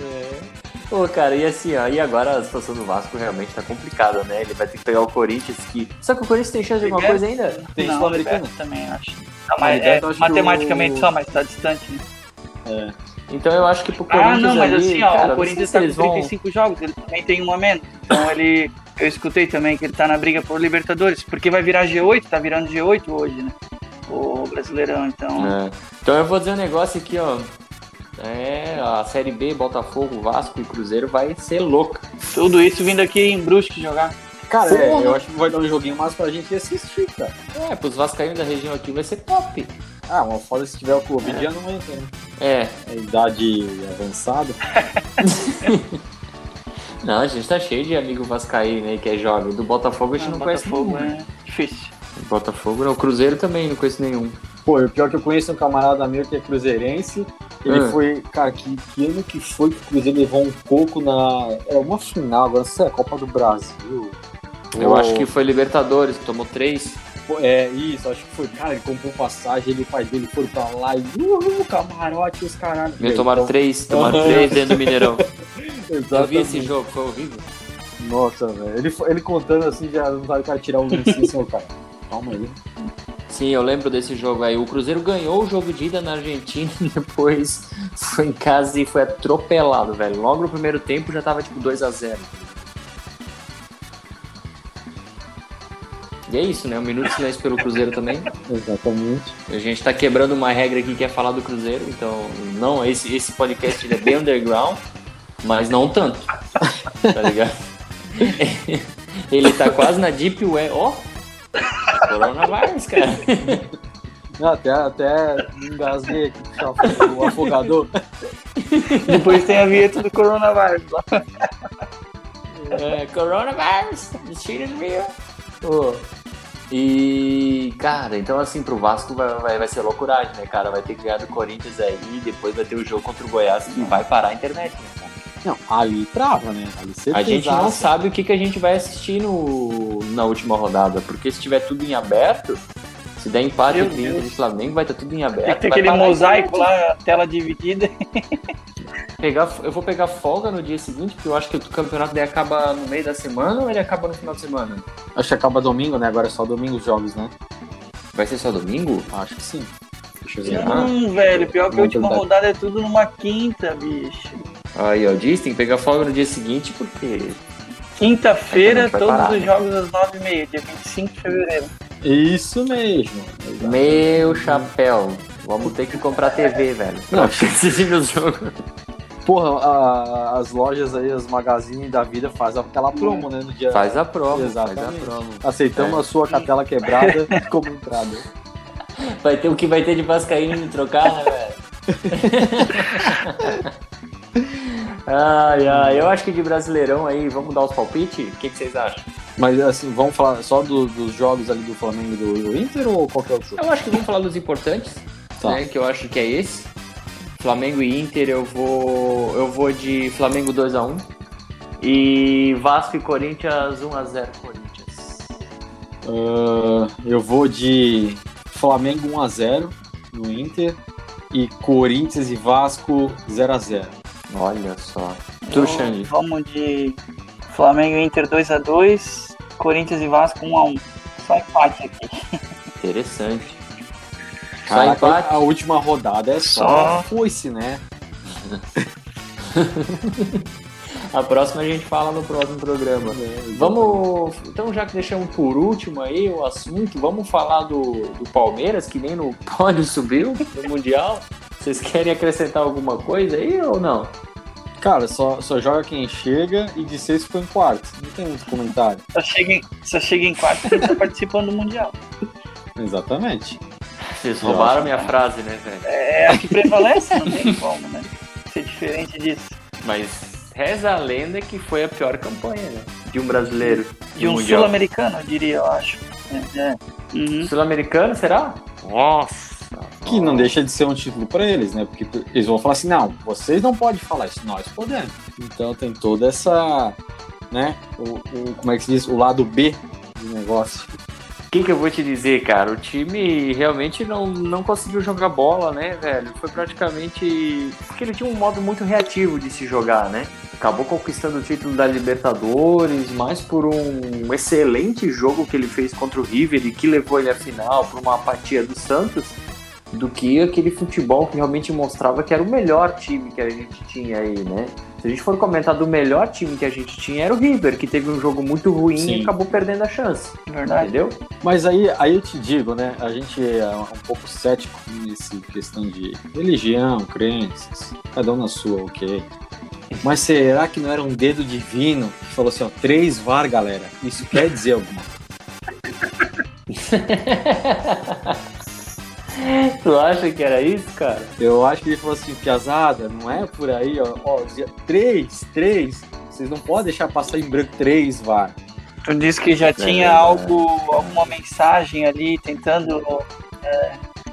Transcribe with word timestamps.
É. 0.00 0.40
Pô, 0.88 1.06
cara, 1.06 1.34
e 1.36 1.44
assim, 1.44 1.76
ó, 1.76 1.86
e 1.86 2.00
agora 2.00 2.38
a 2.38 2.44
situação 2.44 2.74
do 2.74 2.84
Vasco 2.84 3.16
realmente 3.16 3.52
tá 3.54 3.62
complicada, 3.62 4.24
né? 4.24 4.40
Ele 4.40 4.54
vai 4.54 4.66
ter 4.66 4.78
que 4.78 4.84
pegar 4.84 5.02
o 5.02 5.06
Corinthians, 5.06 5.58
que. 5.70 5.86
Só 6.00 6.14
que 6.14 6.22
o 6.22 6.26
Corinthians 6.26 6.52
tem 6.52 6.62
chance 6.62 6.80
de 6.80 6.90
alguma 6.90 7.12
Liberta. 7.12 7.36
coisa 7.36 7.56
ainda? 7.56 7.64
Tem 7.74 7.86
Sul-Americana? 7.86 8.36
Liberta 8.38 8.64
também, 8.64 8.88
acho. 8.88 9.27
Tá, 9.48 9.56
mas, 9.58 9.82
é, 9.82 10.00
que 10.00 10.18
matematicamente 10.20 10.94
o- 10.94 10.98
só, 10.98 11.10
mas 11.10 11.26
tá 11.26 11.42
distante. 11.42 11.84
Né? 12.66 12.94
Então 13.30 13.52
eu 13.52 13.66
acho 13.66 13.82
que 13.84 13.92
pro 13.92 14.04
Corinthians. 14.04 14.36
Ah, 14.36 14.38
não, 14.38 14.54
mas 14.56 14.72
ali, 14.72 14.86
assim, 14.92 15.02
ó, 15.02 15.12
cara, 15.12 15.32
o 15.32 15.36
Corinthians 15.36 15.70
tá 15.70 15.78
com 15.78 15.84
eles 15.84 15.96
vão- 15.96 16.10
35 16.12 16.50
jogos, 16.50 16.80
ele 16.82 16.92
também 16.92 17.22
tem 17.22 17.42
um 17.42 17.52
a 17.52 17.56
menos. 17.58 17.82
Então 18.04 18.30
ele. 18.30 18.70
Eu 19.00 19.06
escutei 19.06 19.46
também 19.46 19.76
que 19.76 19.84
ele 19.84 19.92
tá 19.92 20.08
na 20.08 20.18
briga 20.18 20.42
por 20.42 20.60
Libertadores, 20.60 21.22
porque 21.22 21.50
vai 21.50 21.62
virar 21.62 21.86
G8, 21.86 22.24
tá 22.28 22.38
virando 22.38 22.68
G8 22.70 23.08
hoje, 23.08 23.34
né? 23.42 23.52
O 24.10 24.44
Brasileirão, 24.48 25.06
então. 25.06 25.46
É. 25.66 25.70
Então 26.02 26.16
eu 26.16 26.24
vou 26.24 26.38
dizer 26.38 26.52
um 26.52 26.56
negócio 26.56 27.00
aqui, 27.00 27.16
ó. 27.18 27.38
É, 28.24 28.80
a 28.82 29.04
Série 29.04 29.30
B, 29.30 29.54
Botafogo, 29.54 30.20
Vasco 30.20 30.60
e 30.60 30.64
Cruzeiro 30.64 31.06
vai 31.06 31.36
ser 31.38 31.60
louca. 31.60 32.00
Tudo 32.34 32.60
isso 32.60 32.82
vindo 32.82 32.98
aqui 33.00 33.20
em 33.20 33.40
Brusque 33.40 33.80
jogar. 33.80 34.12
Cara, 34.48 34.74
é, 34.74 35.04
eu 35.04 35.14
acho 35.14 35.26
que 35.26 35.32
vai 35.32 35.50
dar 35.50 35.58
um 35.58 35.68
joguinho 35.68 35.96
mais 35.96 36.14
pra 36.14 36.30
gente 36.30 36.54
assistir, 36.54 37.06
cara. 37.16 37.32
É, 37.70 37.76
pros 37.76 37.94
Vascaínos 37.94 38.38
da 38.38 38.44
região 38.44 38.74
aqui 38.74 38.90
vai 38.90 39.04
ser 39.04 39.16
top. 39.16 39.66
Ah, 40.08 40.22
uma 40.22 40.38
foda 40.38 40.64
se 40.64 40.78
tiver 40.78 40.94
o 40.94 41.02
Covid 41.02 41.38
já 41.42 41.50
não 41.50 41.68
entra, 41.70 41.94
né? 41.96 42.02
É. 42.40 42.68
É 42.90 42.94
idade 42.96 43.66
avançada. 43.92 44.54
Não, 47.04 47.20
a 47.20 47.26
gente 47.26 47.46
tá 47.46 47.60
cheio 47.60 47.84
de 47.84 47.96
amigo 47.96 48.24
Vascaíno 48.24 48.88
aí 48.88 48.98
que 48.98 49.08
é 49.08 49.16
jovem. 49.16 49.52
Do 49.54 49.62
Botafogo 49.62 50.14
a 50.14 50.18
gente 50.18 50.30
não 50.30 50.38
conhece 50.38 50.64
Ah, 50.66 50.70
Botafogo 50.70 50.98
nenhum. 50.98 51.12
é 51.14 51.24
difícil. 51.44 51.86
Botafogo 52.28 52.84
não, 52.84 52.94
Cruzeiro 52.94 53.36
também, 53.36 53.68
não 53.68 53.76
conheço 53.76 54.02
nenhum. 54.02 54.30
Pô, 54.64 54.80
o 54.80 54.88
pior 54.90 55.06
é 55.06 55.10
que 55.10 55.16
eu 55.16 55.20
conheço 55.20 55.52
um 55.52 55.54
camarada 55.54 56.06
meu 56.08 56.24
que 56.26 56.34
é 56.36 56.40
cruzeirense. 56.40 57.24
Ele 57.64 57.78
Ah. 57.78 57.88
foi, 57.92 58.20
cara, 58.32 58.50
que, 58.50 58.76
que 58.94 59.06
ano 59.06 59.22
que 59.22 59.38
foi 59.38 59.70
que 59.70 59.76
o 59.76 59.86
Cruzeiro 59.86 60.18
levou 60.18 60.42
um 60.42 60.52
coco 60.68 61.00
na. 61.00 61.56
Era 61.68 61.78
uma 61.78 61.98
final, 61.98 62.46
agora 62.46 62.64
não 62.64 62.64
sei, 62.70 62.86
a 62.86 62.90
Copa 62.90 63.16
do 63.16 63.26
Brasil. 63.26 64.10
Eu 64.76 64.96
acho 64.96 65.14
que 65.14 65.24
foi 65.24 65.42
Libertadores, 65.44 66.16
tomou 66.26 66.44
três. 66.46 66.94
É, 67.40 67.68
isso, 67.68 68.08
acho 68.08 68.24
que 68.24 68.36
foi. 68.36 68.48
Cara, 68.48 68.72
ele 68.72 68.80
comprou 68.80 69.12
passagem, 69.12 69.74
ele 69.74 69.84
pai 69.84 70.04
dele 70.04 70.26
foram 70.26 70.48
pra 70.48 70.68
lá 70.70 70.96
e. 70.96 71.04
Uhul, 71.20 71.64
camarote, 71.66 72.44
os 72.44 72.54
caralho. 72.54 72.94
Me 72.98 73.12
tomaram 73.12 73.42
Então, 73.42 73.46
três, 73.46 73.86
tomaram 73.86 74.22
três 74.24 74.50
dentro 74.50 74.74
do 74.74 74.78
Mineirão. 74.78 75.16
Eu 75.90 75.98
Exatamente. 75.98 76.28
vi 76.28 76.36
esse 76.36 76.60
jogo, 76.60 76.86
foi 76.90 77.02
horrível. 77.04 77.38
Nossa, 78.08 78.46
velho. 78.46 78.78
Ele, 78.78 78.94
ele 79.06 79.20
contando 79.20 79.64
assim, 79.64 79.90
já 79.90 80.10
não 80.10 80.20
o 80.20 80.42
cara 80.42 80.58
tirar 80.58 80.80
o 80.80 80.86
lencinho 80.86 81.24
assim, 81.24 81.44
cara. 81.44 81.64
Calma 82.10 82.32
aí. 82.32 82.48
Sim, 83.28 83.48
eu 83.50 83.62
lembro 83.62 83.90
desse 83.90 84.16
jogo 84.16 84.42
aí. 84.42 84.56
O 84.56 84.64
Cruzeiro 84.64 85.00
ganhou 85.00 85.42
o 85.42 85.46
jogo 85.46 85.72
de 85.72 85.86
ida 85.86 86.00
na 86.00 86.12
Argentina 86.12 86.70
e 86.80 86.88
depois 86.88 87.68
foi 87.96 88.26
em 88.26 88.32
casa 88.32 88.80
e 88.80 88.86
foi 88.86 89.02
atropelado, 89.02 89.94
velho. 89.94 90.20
Logo 90.20 90.42
no 90.42 90.48
primeiro 90.48 90.80
tempo 90.80 91.12
já 91.12 91.22
tava 91.22 91.42
tipo 91.42 91.60
2 91.60 91.82
a 91.82 91.90
0 91.90 92.18
E 96.30 96.36
é 96.36 96.42
isso, 96.42 96.68
né? 96.68 96.78
Um 96.78 96.82
minuto 96.82 97.08
de 97.08 97.14
silêncio 97.14 97.40
pelo 97.40 97.56
Cruzeiro 97.56 97.90
também. 97.90 98.20
Exatamente. 98.50 99.32
A 99.48 99.58
gente 99.58 99.82
tá 99.82 99.92
quebrando 99.92 100.32
uma 100.32 100.52
regra 100.52 100.78
aqui 100.78 100.94
que 100.94 101.04
é 101.04 101.08
falar 101.08 101.32
do 101.32 101.40
Cruzeiro, 101.40 101.84
então 101.88 102.26
não, 102.54 102.84
esse, 102.84 103.14
esse 103.14 103.32
podcast 103.32 103.86
ele 103.86 103.94
é 103.94 103.98
bem 103.98 104.16
underground, 104.16 104.76
mas 105.44 105.68
não 105.68 105.88
tanto. 105.88 106.18
Tá 107.00 107.22
ligado? 107.22 107.56
Ele 109.30 109.52
tá 109.52 109.70
quase 109.70 110.00
na 110.00 110.10
Deep 110.10 110.44
Web. 110.44 110.70
Ó! 110.74 110.92
Coronavírus, 112.08 112.86
cara. 112.86 113.10
Não, 114.40 114.48
até, 114.48 114.70
até 114.70 115.36
engasguei 115.62 116.26
aqui 116.26 116.64
o 117.16 117.24
afogador. 117.24 117.86
Depois 119.06 119.44
tem 119.44 119.58
a 119.58 119.66
vinheta 119.66 120.02
do 120.02 120.10
coronavírus 120.10 120.90
lá. 120.90 121.04
É, 122.80 123.06
coronavírus, 123.06 124.10
the 124.26 124.34
shit 124.34 124.64
is 124.64 124.78
real. 124.80 125.08
Ô, 125.64 125.94
E, 126.70 127.74
cara, 127.78 128.18
então 128.18 128.38
assim, 128.38 128.62
pro 128.62 128.76
Vasco 128.76 129.14
vai, 129.14 129.34
vai, 129.36 129.58
vai 129.58 129.68
ser 129.68 129.80
loucuragem, 129.80 130.34
né, 130.36 130.46
cara? 130.46 130.70
Vai 130.70 130.82
ter 130.82 130.94
que 130.94 131.02
ganhar 131.02 131.18
do 131.18 131.26
Corinthians 131.26 131.80
aí, 131.80 131.98
depois 132.22 132.54
vai 132.54 132.64
ter 132.64 132.76
o 132.76 132.84
jogo 132.84 133.02
contra 133.02 133.24
o 133.24 133.28
Goiás 133.28 133.64
que 133.64 133.80
vai 133.82 134.04
parar 134.04 134.28
a 134.28 134.34
internet, 134.34 134.72
né, 134.74 134.88
cara? 134.98 135.08
Não, 135.44 135.56
ali 135.70 136.04
trava, 136.06 136.52
né? 136.52 136.68
Ali 136.80 136.92
A 137.14 137.22
gente 137.22 137.46
não 137.46 137.70
sabe 137.70 138.08
o 138.08 138.10
que, 138.10 138.22
que 138.22 138.32
a 138.32 138.36
gente 138.36 138.58
vai 138.58 138.74
assistir 138.76 139.22
no, 139.22 140.00
na 140.10 140.24
última 140.24 140.56
rodada, 140.56 141.00
porque 141.00 141.30
se 141.30 141.40
tiver 141.40 141.60
tudo 141.60 141.84
em 141.84 141.94
aberto, 141.94 142.58
se 143.18 143.28
der 143.28 143.42
empate 143.42 143.78
entre 143.80 144.02
Inter 144.06 144.24
e 144.24 144.30
Flamengo, 144.30 144.74
vai 144.74 144.84
estar 144.84 144.94
tudo 144.94 145.14
em 145.14 145.24
aberto. 145.24 145.44
Tem 145.46 145.54
que 145.54 145.60
ter 145.60 145.68
aquele 145.68 145.88
a 145.88 145.96
mosaico 145.96 146.56
lá, 146.56 146.96
tela 147.04 147.26
dividida. 147.26 147.90
Pegar, 149.20 149.48
eu 149.64 149.72
vou 149.72 149.82
pegar 149.82 150.06
folga 150.06 150.50
no 150.50 150.62
dia 150.62 150.78
seguinte, 150.78 151.14
porque 151.14 151.28
eu 151.28 151.36
acho 151.36 151.48
que 151.48 151.56
o 151.56 151.60
campeonato 151.60 152.14
daí 152.14 152.22
acaba 152.22 152.72
no 152.72 152.86
meio 152.86 153.02
da 153.04 153.12
semana 153.14 153.62
ou 153.62 153.68
ele 153.70 153.78
acaba 153.78 154.06
no 154.06 154.14
final 154.14 154.34
de 154.34 154.40
semana? 154.40 154.76
Acho 155.16 155.28
que 155.28 155.34
acaba 155.34 155.60
domingo, 155.60 155.98
né? 155.98 156.06
Agora 156.06 156.28
é 156.28 156.30
só 156.30 156.44
domingo 156.44 156.76
os 156.76 156.84
jogos, 156.84 157.14
né? 157.16 157.28
Vai 158.14 158.26
ser 158.26 158.38
só 158.38 158.52
domingo? 158.52 159.02
Acho 159.12 159.34
que 159.34 159.42
sim. 159.42 159.66
Deixa 160.22 160.40
eu 160.40 160.44
ver. 160.44 160.60
Ah. 160.68 160.80
Hum, 160.82 161.12
velho, 161.12 161.46
pior 161.48 161.68
que 161.70 161.74
a 161.74 161.76
Não, 161.78 161.82
última 161.84 162.02
verdade. 162.08 162.20
rodada 162.20 162.46
é 162.48 162.52
tudo 162.52 162.80
numa 162.80 163.06
quinta, 163.06 163.74
bicho. 163.74 164.28
Aí, 164.76 165.06
ó, 165.06 165.12
diz, 165.14 165.40
tem 165.40 165.52
que 165.52 165.56
pegar 165.56 165.78
folga 165.78 166.04
no 166.04 166.12
dia 166.12 166.26
seguinte, 166.26 166.72
porque 166.78 167.32
Quinta-feira, 167.96 168.88
todos 168.88 169.08
parar, 169.08 169.32
os 169.32 169.40
né? 169.40 169.44
jogos 169.46 169.74
às 169.74 169.90
9h30, 169.90 170.48
dia 170.50 170.60
25 170.60 171.12
de 171.12 171.20
fevereiro. 171.20 171.64
Isso 172.02 172.64
mesmo. 172.64 173.24
Meu 173.62 174.34
chapéu. 174.34 175.12
Vamos 175.46 175.72
ter 175.72 175.86
que 175.86 175.96
comprar 175.98 176.30
TV, 176.30 176.72
velho. 176.74 176.98
Não. 177.10 177.24
assistir 177.24 177.92
os 177.92 178.10
jogos. 178.10 178.52
Porra, 179.24 179.58
a- 179.66 180.38
as 180.38 180.52
lojas 180.52 180.94
aí, 180.94 181.10
as 181.10 181.26
magazines 181.26 181.90
da 181.90 182.02
vida 182.02 182.30
fazem 182.30 182.60
aquela 182.62 182.92
promo, 182.92 183.28
né? 183.28 183.40
No 183.44 183.52
dia. 183.52 183.70
Faz 183.72 183.96
a 183.96 184.04
promo, 184.04 184.44
Exatamente. 184.44 184.80
faz 184.84 184.96
a 185.02 185.04
promo. 185.04 185.30
Aceitamos 185.44 185.96
É. 185.96 186.00
a 186.00 186.02
sua 186.04 186.26
catela 186.28 186.64
quebrada 186.64 187.26
como 187.50 187.68
entrada. 187.68 188.16
Vai 189.22 189.36
ter 189.36 189.48
o 189.48 189.54
que 189.56 189.66
vai 189.66 189.82
ter 189.84 189.94
de 189.96 190.02
Vascaíno 190.02 190.56
me 190.56 190.68
trocar, 190.68 191.12
né, 191.12 191.24
velho? 191.24 191.68
ai, 195.06 195.66
ai, 195.68 196.00
eu 196.00 196.08
acho 196.08 196.24
que 196.24 196.32
de 196.32 196.42
Brasileirão 196.42 197.06
aí, 197.06 197.28
vamos 197.28 197.54
dar 197.54 197.62
os 197.64 197.72
palpites? 197.72 198.28
O 198.28 198.36
que, 198.36 198.48
que 198.50 198.56
vocês 198.56 198.74
acham? 198.76 199.02
Mas 199.38 199.60
assim, 199.60 199.92
vamos 199.92 200.16
falar 200.16 200.42
só 200.42 200.62
do- 200.62 200.86
dos 200.86 201.14
jogos 201.14 201.48
ali 201.50 201.60
do 201.62 201.74
Flamengo 201.74 202.14
e 202.14 202.16
do, 202.16 202.34
do 202.50 202.56
Inter 202.56 202.88
ou 202.88 203.06
qualquer 203.08 203.34
outro 203.34 203.48
jogo? 203.50 203.62
Eu 203.64 203.70
acho 203.70 203.84
que 203.84 203.90
vamos 203.90 204.04
falar 204.06 204.18
dos 204.18 204.34
importantes, 204.36 204.94
Tá. 205.40 205.50
né, 205.52 205.64
que 205.64 205.78
eu 205.78 205.84
acho 205.84 206.08
que 206.08 206.18
é 206.18 206.26
esse. 206.26 206.64
Flamengo 207.40 207.80
e 207.80 208.00
Inter, 208.00 208.28
eu 208.28 208.44
vou 208.44 209.32
eu 209.36 209.48
vou 209.50 209.70
de 209.72 210.10
Flamengo 210.10 210.52
2 210.52 210.74
a 210.74 210.82
1 210.84 210.96
e 211.80 212.54
Vasco 212.60 212.96
e 212.96 213.00
Corinthians 213.00 213.80
1 213.80 213.96
a 213.96 214.04
0 214.04 214.28
Corinthians. 214.42 215.18
Ah, 216.08 216.86
eu 217.06 217.20
vou 217.20 217.46
de 217.46 218.16
Flamengo 218.46 219.08
1x0 219.08 219.68
no 220.12 220.28
Inter 220.32 220.74
e 221.32 221.46
Corinthians 221.62 222.28
e 222.30 222.34
Vasco 222.34 223.12
0x0. 223.30 223.86
Olha 224.34 224.74
só. 224.78 225.14
Tu, 225.52 225.64
Xande? 225.66 226.02
Vamos 226.04 226.42
de 226.44 226.92
Flamengo 227.54 227.96
e 227.98 228.04
Inter 228.04 228.28
2x2, 228.28 229.27
Corinthians 229.58 230.00
e 230.00 230.08
Vasco 230.08 230.46
1x1. 230.46 230.80
Só 231.26 231.36
empate 231.36 231.84
aqui. 231.84 232.40
Interessante. 232.76 233.54
Só 234.66 234.74
Caraca, 234.74 235.06
empate. 235.06 235.34
a 235.34 235.38
última 235.38 235.78
rodada 235.78 236.32
é 236.32 236.40
só, 236.40 236.66
Só. 236.68 237.02
foice, 237.02 237.50
né? 237.50 237.78
A 241.12 241.22
próxima 241.22 241.62
a 241.62 241.64
gente 241.64 241.84
fala 241.86 242.12
no 242.12 242.22
próximo 242.22 242.58
programa. 242.58 243.12
Vamos, 243.56 244.34
então 244.46 244.72
já 244.72 244.84
que 244.84 244.92
deixamos 244.92 245.34
por 245.34 245.56
último 245.56 246.02
aí 246.02 246.28
o 246.28 246.44
assunto, 246.44 246.98
vamos 246.98 247.28
falar 247.28 247.62
do, 247.62 248.08
do 248.18 248.28
Palmeiras, 248.30 248.86
que 248.86 248.98
nem 248.98 249.16
no 249.16 249.32
pódio 249.56 249.84
subiu 249.84 250.34
no 250.54 250.68
Mundial. 250.68 251.20
Vocês 251.58 251.80
querem 251.80 252.12
acrescentar 252.12 252.62
alguma 252.62 252.98
coisa 252.98 253.36
aí 253.36 253.60
ou 253.60 253.80
não? 253.80 254.06
Cara, 254.80 255.08
só, 255.08 255.40
só 255.40 255.60
joga 255.60 255.82
quem 255.82 256.08
chega 256.08 256.66
e 256.76 256.84
de 256.84 256.98
sexto 256.98 257.26
ficou 257.26 257.40
em 257.40 257.46
quarto. 257.46 257.88
Não 258.02 258.10
tem 258.12 258.26
muito 258.26 258.46
comentário. 258.46 259.00
Só 259.12 259.20
chega 259.20 259.52
em, 259.54 259.60
só 259.82 260.00
chega 260.00 260.24
em 260.24 260.34
quarto 260.34 260.68
quem 260.68 260.78
tá 260.78 260.94
participando 260.94 261.46
do 261.46 261.56
Mundial. 261.56 261.92
Exatamente. 262.78 263.58
Vocês 264.20 264.40
roubaram 264.40 264.74
acho. 264.74 264.84
minha 264.84 264.98
frase, 264.98 265.42
né, 265.42 265.58
velho? 265.64 265.80
É 265.84 266.26
a 266.28 266.38
que 266.38 266.48
prevalece, 266.48 267.18
não 267.18 267.30
tem 267.30 267.54
como, 267.54 267.88
né? 267.88 268.02
Ser 268.52 268.64
diferente 268.64 269.18
disso. 269.18 269.50
Mas 269.84 270.50
reza 270.54 270.92
a 270.92 270.98
lenda 270.98 271.40
que 271.40 271.58
foi 271.58 271.84
a 271.84 271.88
pior 271.88 272.16
campanha, 272.18 272.70
né? 272.70 272.82
De 273.12 273.20
um 273.20 273.26
brasileiro. 273.26 273.86
De 274.16 274.26
um 274.28 274.38
sul-americano, 274.38 275.18
eu 275.18 275.24
diria, 275.24 275.56
eu 275.56 275.66
acho. 275.66 275.98
É, 276.32 276.58
é. 276.58 276.76
Uhum. 277.14 277.46
Sul-americano, 277.46 278.14
será? 278.14 278.54
Nossa! 278.88 279.57
Que 280.04 280.20
não 280.20 280.34
deixa 280.36 280.62
de 280.62 280.70
ser 280.70 280.86
um 280.86 280.94
título 280.94 281.26
pra 281.26 281.44
eles, 281.46 281.74
né? 281.74 281.84
Porque 281.84 282.06
eles 282.34 282.46
vão 282.46 282.58
falar 282.58 282.72
assim, 282.72 282.88
não, 282.88 283.14
vocês 283.24 283.60
não 283.62 283.74
podem 283.74 283.98
falar 284.00 284.26
isso, 284.26 284.40
nós 284.44 284.66
podemos. 284.68 285.10
Então 285.38 285.74
tem 285.74 285.92
toda 285.92 286.28
essa, 286.28 286.92
né? 287.52 287.76
O, 287.98 288.14
o- 288.14 288.54
como 288.56 288.72
é 288.72 288.76
que 288.78 288.84
se 288.84 288.92
diz? 288.92 289.06
O 289.06 289.16
lado 289.16 289.44
B 289.44 289.74
do 290.20 290.28
negócio. 290.34 290.80
O 291.46 291.50
que, 291.50 291.62
que 291.64 291.72
eu 291.72 291.78
vou 291.78 291.90
te 291.90 292.02
dizer, 292.02 292.42
cara? 292.42 292.70
O 292.72 292.76
time 292.76 293.54
realmente 293.54 294.04
não, 294.04 294.26
não 294.26 294.62
conseguiu 294.62 295.00
jogar 295.00 295.30
bola, 295.30 295.72
né, 295.72 295.96
velho? 296.00 296.30
Foi 296.38 296.50
praticamente. 296.50 297.70
Porque 297.86 298.04
ele 298.04 298.12
tinha 298.14 298.28
um 298.28 298.34
modo 298.34 298.60
muito 298.60 298.84
reativo 298.84 299.38
de 299.38 299.48
se 299.48 299.66
jogar, 299.66 300.10
né? 300.10 300.26
Acabou 300.52 300.84
conquistando 300.84 301.38
o 301.38 301.42
título 301.42 301.74
da 301.74 301.86
Libertadores, 301.86 303.10
mais 303.12 303.40
por 303.40 303.64
um 303.64 304.32
excelente 304.34 305.10
jogo 305.10 305.46
que 305.46 305.56
ele 305.56 305.66
fez 305.68 305.94
contra 305.94 306.20
o 306.20 306.22
River 306.24 306.66
e 306.66 306.70
que 306.70 306.86
levou 306.86 307.18
ele 307.18 307.30
à 307.30 307.34
final, 307.34 307.84
por 307.86 308.00
uma 308.00 308.16
apatia 308.16 308.62
do 308.62 308.78
Santos, 308.78 309.24
do 309.92 310.08
que 310.08 310.40
aquele 310.40 310.70
futebol 310.70 311.26
que 311.26 311.36
realmente 311.36 311.72
mostrava 311.72 312.22
que 312.22 312.34
era 312.34 312.42
o 312.42 312.50
melhor 312.50 312.96
time 312.96 313.30
que 313.30 313.40
a 313.40 313.48
gente 313.48 313.84
tinha 313.84 314.18
aí, 314.18 314.38
né? 314.44 314.66
Se 315.00 315.06
a 315.06 315.10
gente 315.10 315.22
for 315.22 315.36
comentar 315.36 315.76
do 315.76 315.86
melhor 315.86 316.28
time 316.28 316.56
que 316.56 316.64
a 316.64 316.70
gente 316.70 316.96
tinha, 316.96 317.24
era 317.24 317.32
o 317.32 317.38
River, 317.38 317.78
que 317.78 317.86
teve 317.86 318.10
um 318.10 318.20
jogo 318.20 318.42
muito 318.42 318.72
ruim 318.72 318.96
Sim. 318.96 319.18
e 319.18 319.22
acabou 319.22 319.46
perdendo 319.46 319.84
a 319.84 319.88
chance, 319.88 320.36
Verdade. 320.50 320.88
entendeu? 320.88 321.08
Mas 321.42 321.64
aí, 321.64 321.88
aí 321.98 322.16
eu 322.16 322.20
te 322.20 322.36
digo, 322.38 322.74
né? 322.74 322.94
A 322.98 323.08
gente 323.08 323.40
é 323.40 323.68
um 323.76 323.98
pouco 324.06 324.28
cético 324.28 324.78
nesse 325.06 325.36
questão 325.36 325.88
de 325.88 326.12
religião, 326.34 326.98
crenças, 326.98 327.94
cada 328.12 328.32
um 328.32 328.36
na 328.36 328.48
sua, 328.48 328.82
ok. 328.82 329.22
Mas 330.02 330.20
será 330.20 330.66
que 330.66 330.80
não 330.80 330.90
era 330.90 331.02
um 331.02 331.08
dedo 331.08 331.44
divino 331.44 332.12
que 332.18 332.34
falou 332.34 332.48
assim, 332.48 332.64
ó, 332.64 332.70
três 332.80 333.18
VAR, 333.18 333.48
galera? 333.48 333.84
Isso 334.02 334.26
quer 334.26 334.48
dizer 334.50 334.72
alguma 334.72 335.00
coisa? 335.00 335.18
Tu 339.82 339.98
acha 339.98 340.30
que 340.30 340.42
era 340.42 340.60
isso, 340.60 340.90
cara? 340.94 341.22
Eu 341.38 341.64
acho 341.64 341.82
que 341.82 341.90
ele 341.90 341.96
falou 341.96 342.14
assim, 342.14 342.34
piazada, 342.34 343.08
não 343.08 343.30
é 343.30 343.46
por 343.46 343.70
aí, 343.70 343.98
ó. 344.00 344.14
ó 344.24 344.40
três, 344.86 345.44
três. 345.54 346.02
Vocês 346.30 346.50
não 346.50 346.58
podem 346.58 346.84
deixar 346.84 347.08
passar 347.08 347.38
em 347.38 347.48
branco 347.48 347.70
três 347.78 348.20
VAR. 348.20 348.54
Tu 349.04 349.14
disse 349.14 349.40
que 349.40 349.54
já 349.56 349.72
tinha 349.72 350.06
É. 350.06 350.14
algo, 350.14 350.68
alguma 350.92 351.24
mensagem 351.26 352.04
ali 352.06 352.38
tentando. 352.38 353.02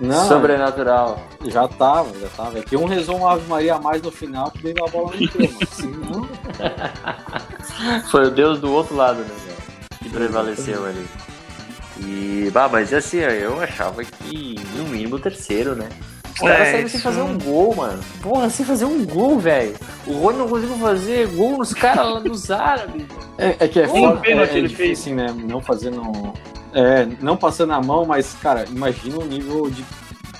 Não, 0.02 0.28
Sobrenatural. 0.28 1.20
já 1.46 1.68
tava, 1.70 2.10
já 2.20 2.28
tava. 2.36 2.60
É 2.60 2.62
que 2.62 2.76
um 2.76 2.84
rezou 2.86 3.16
uma 3.16 3.32
Ave 3.34 3.48
Maria 3.48 3.76
a 3.76 3.80
mais 3.80 4.02
no 4.02 4.12
final, 4.12 4.52
que 4.52 4.62
daí 4.62 4.74
a 4.86 4.92
bola 4.92 5.12
não 5.16 5.22
entrou, 5.22 5.50
assim, 5.62 5.88
não. 5.92 6.28
Foi 8.12 8.26
o 8.28 8.32
Deus 8.32 8.60
do 8.60 8.74
outro 8.74 8.94
lado, 8.96 9.20
né, 9.20 9.26
velho? 9.46 9.58
Que 10.04 10.10
prevaleceu 10.10 10.86
ali. 10.86 11.08
E, 12.00 12.50
bah, 12.52 12.68
mas 12.70 12.94
assim, 12.94 13.18
eu 13.20 13.60
achava 13.62 14.04
que 14.04 14.56
no 14.76 14.86
mínimo 14.86 15.16
o 15.16 15.20
terceiro, 15.20 15.76
né? 15.76 15.88
Os 16.34 16.40
caras 16.42 16.68
É, 16.68 16.72
saíram 16.72 16.90
sem 16.90 17.00
fazer 17.00 17.22
um 17.22 17.38
gol, 17.38 17.76
mano. 17.76 18.04
Porra, 18.22 18.50
sem 18.50 18.66
fazer 18.66 18.84
um 18.86 19.06
gol, 19.06 19.40
velho. 19.40 19.74
O 20.06 20.14
Rony 20.18 20.38
não 20.40 20.50
conseguiu 20.50 20.78
fazer 20.78 21.28
gol 21.30 21.58
nos 21.58 21.74
caras 21.74 22.06
lá 22.14 22.20
dos 22.20 22.52
árabes. 22.52 23.06
É, 23.38 23.56
é 23.58 23.68
que 23.70 23.80
é 23.80 23.88
Um 23.88 23.90
foda, 24.16 24.22
é, 24.28 24.32
é 24.32 24.58
ele 24.58 24.68
difícil, 24.68 25.16
fez. 25.16 25.16
né? 25.16 25.34
Não 25.48 25.62
fazer 25.62 25.92
no. 25.92 26.34
É, 26.74 27.08
não 27.22 27.38
passando 27.38 27.72
a 27.72 27.82
mão, 27.82 28.04
mas, 28.06 28.34
cara, 28.42 28.66
imagina 28.70 29.18
o 29.20 29.24
nível 29.26 29.70
de. 29.70 29.86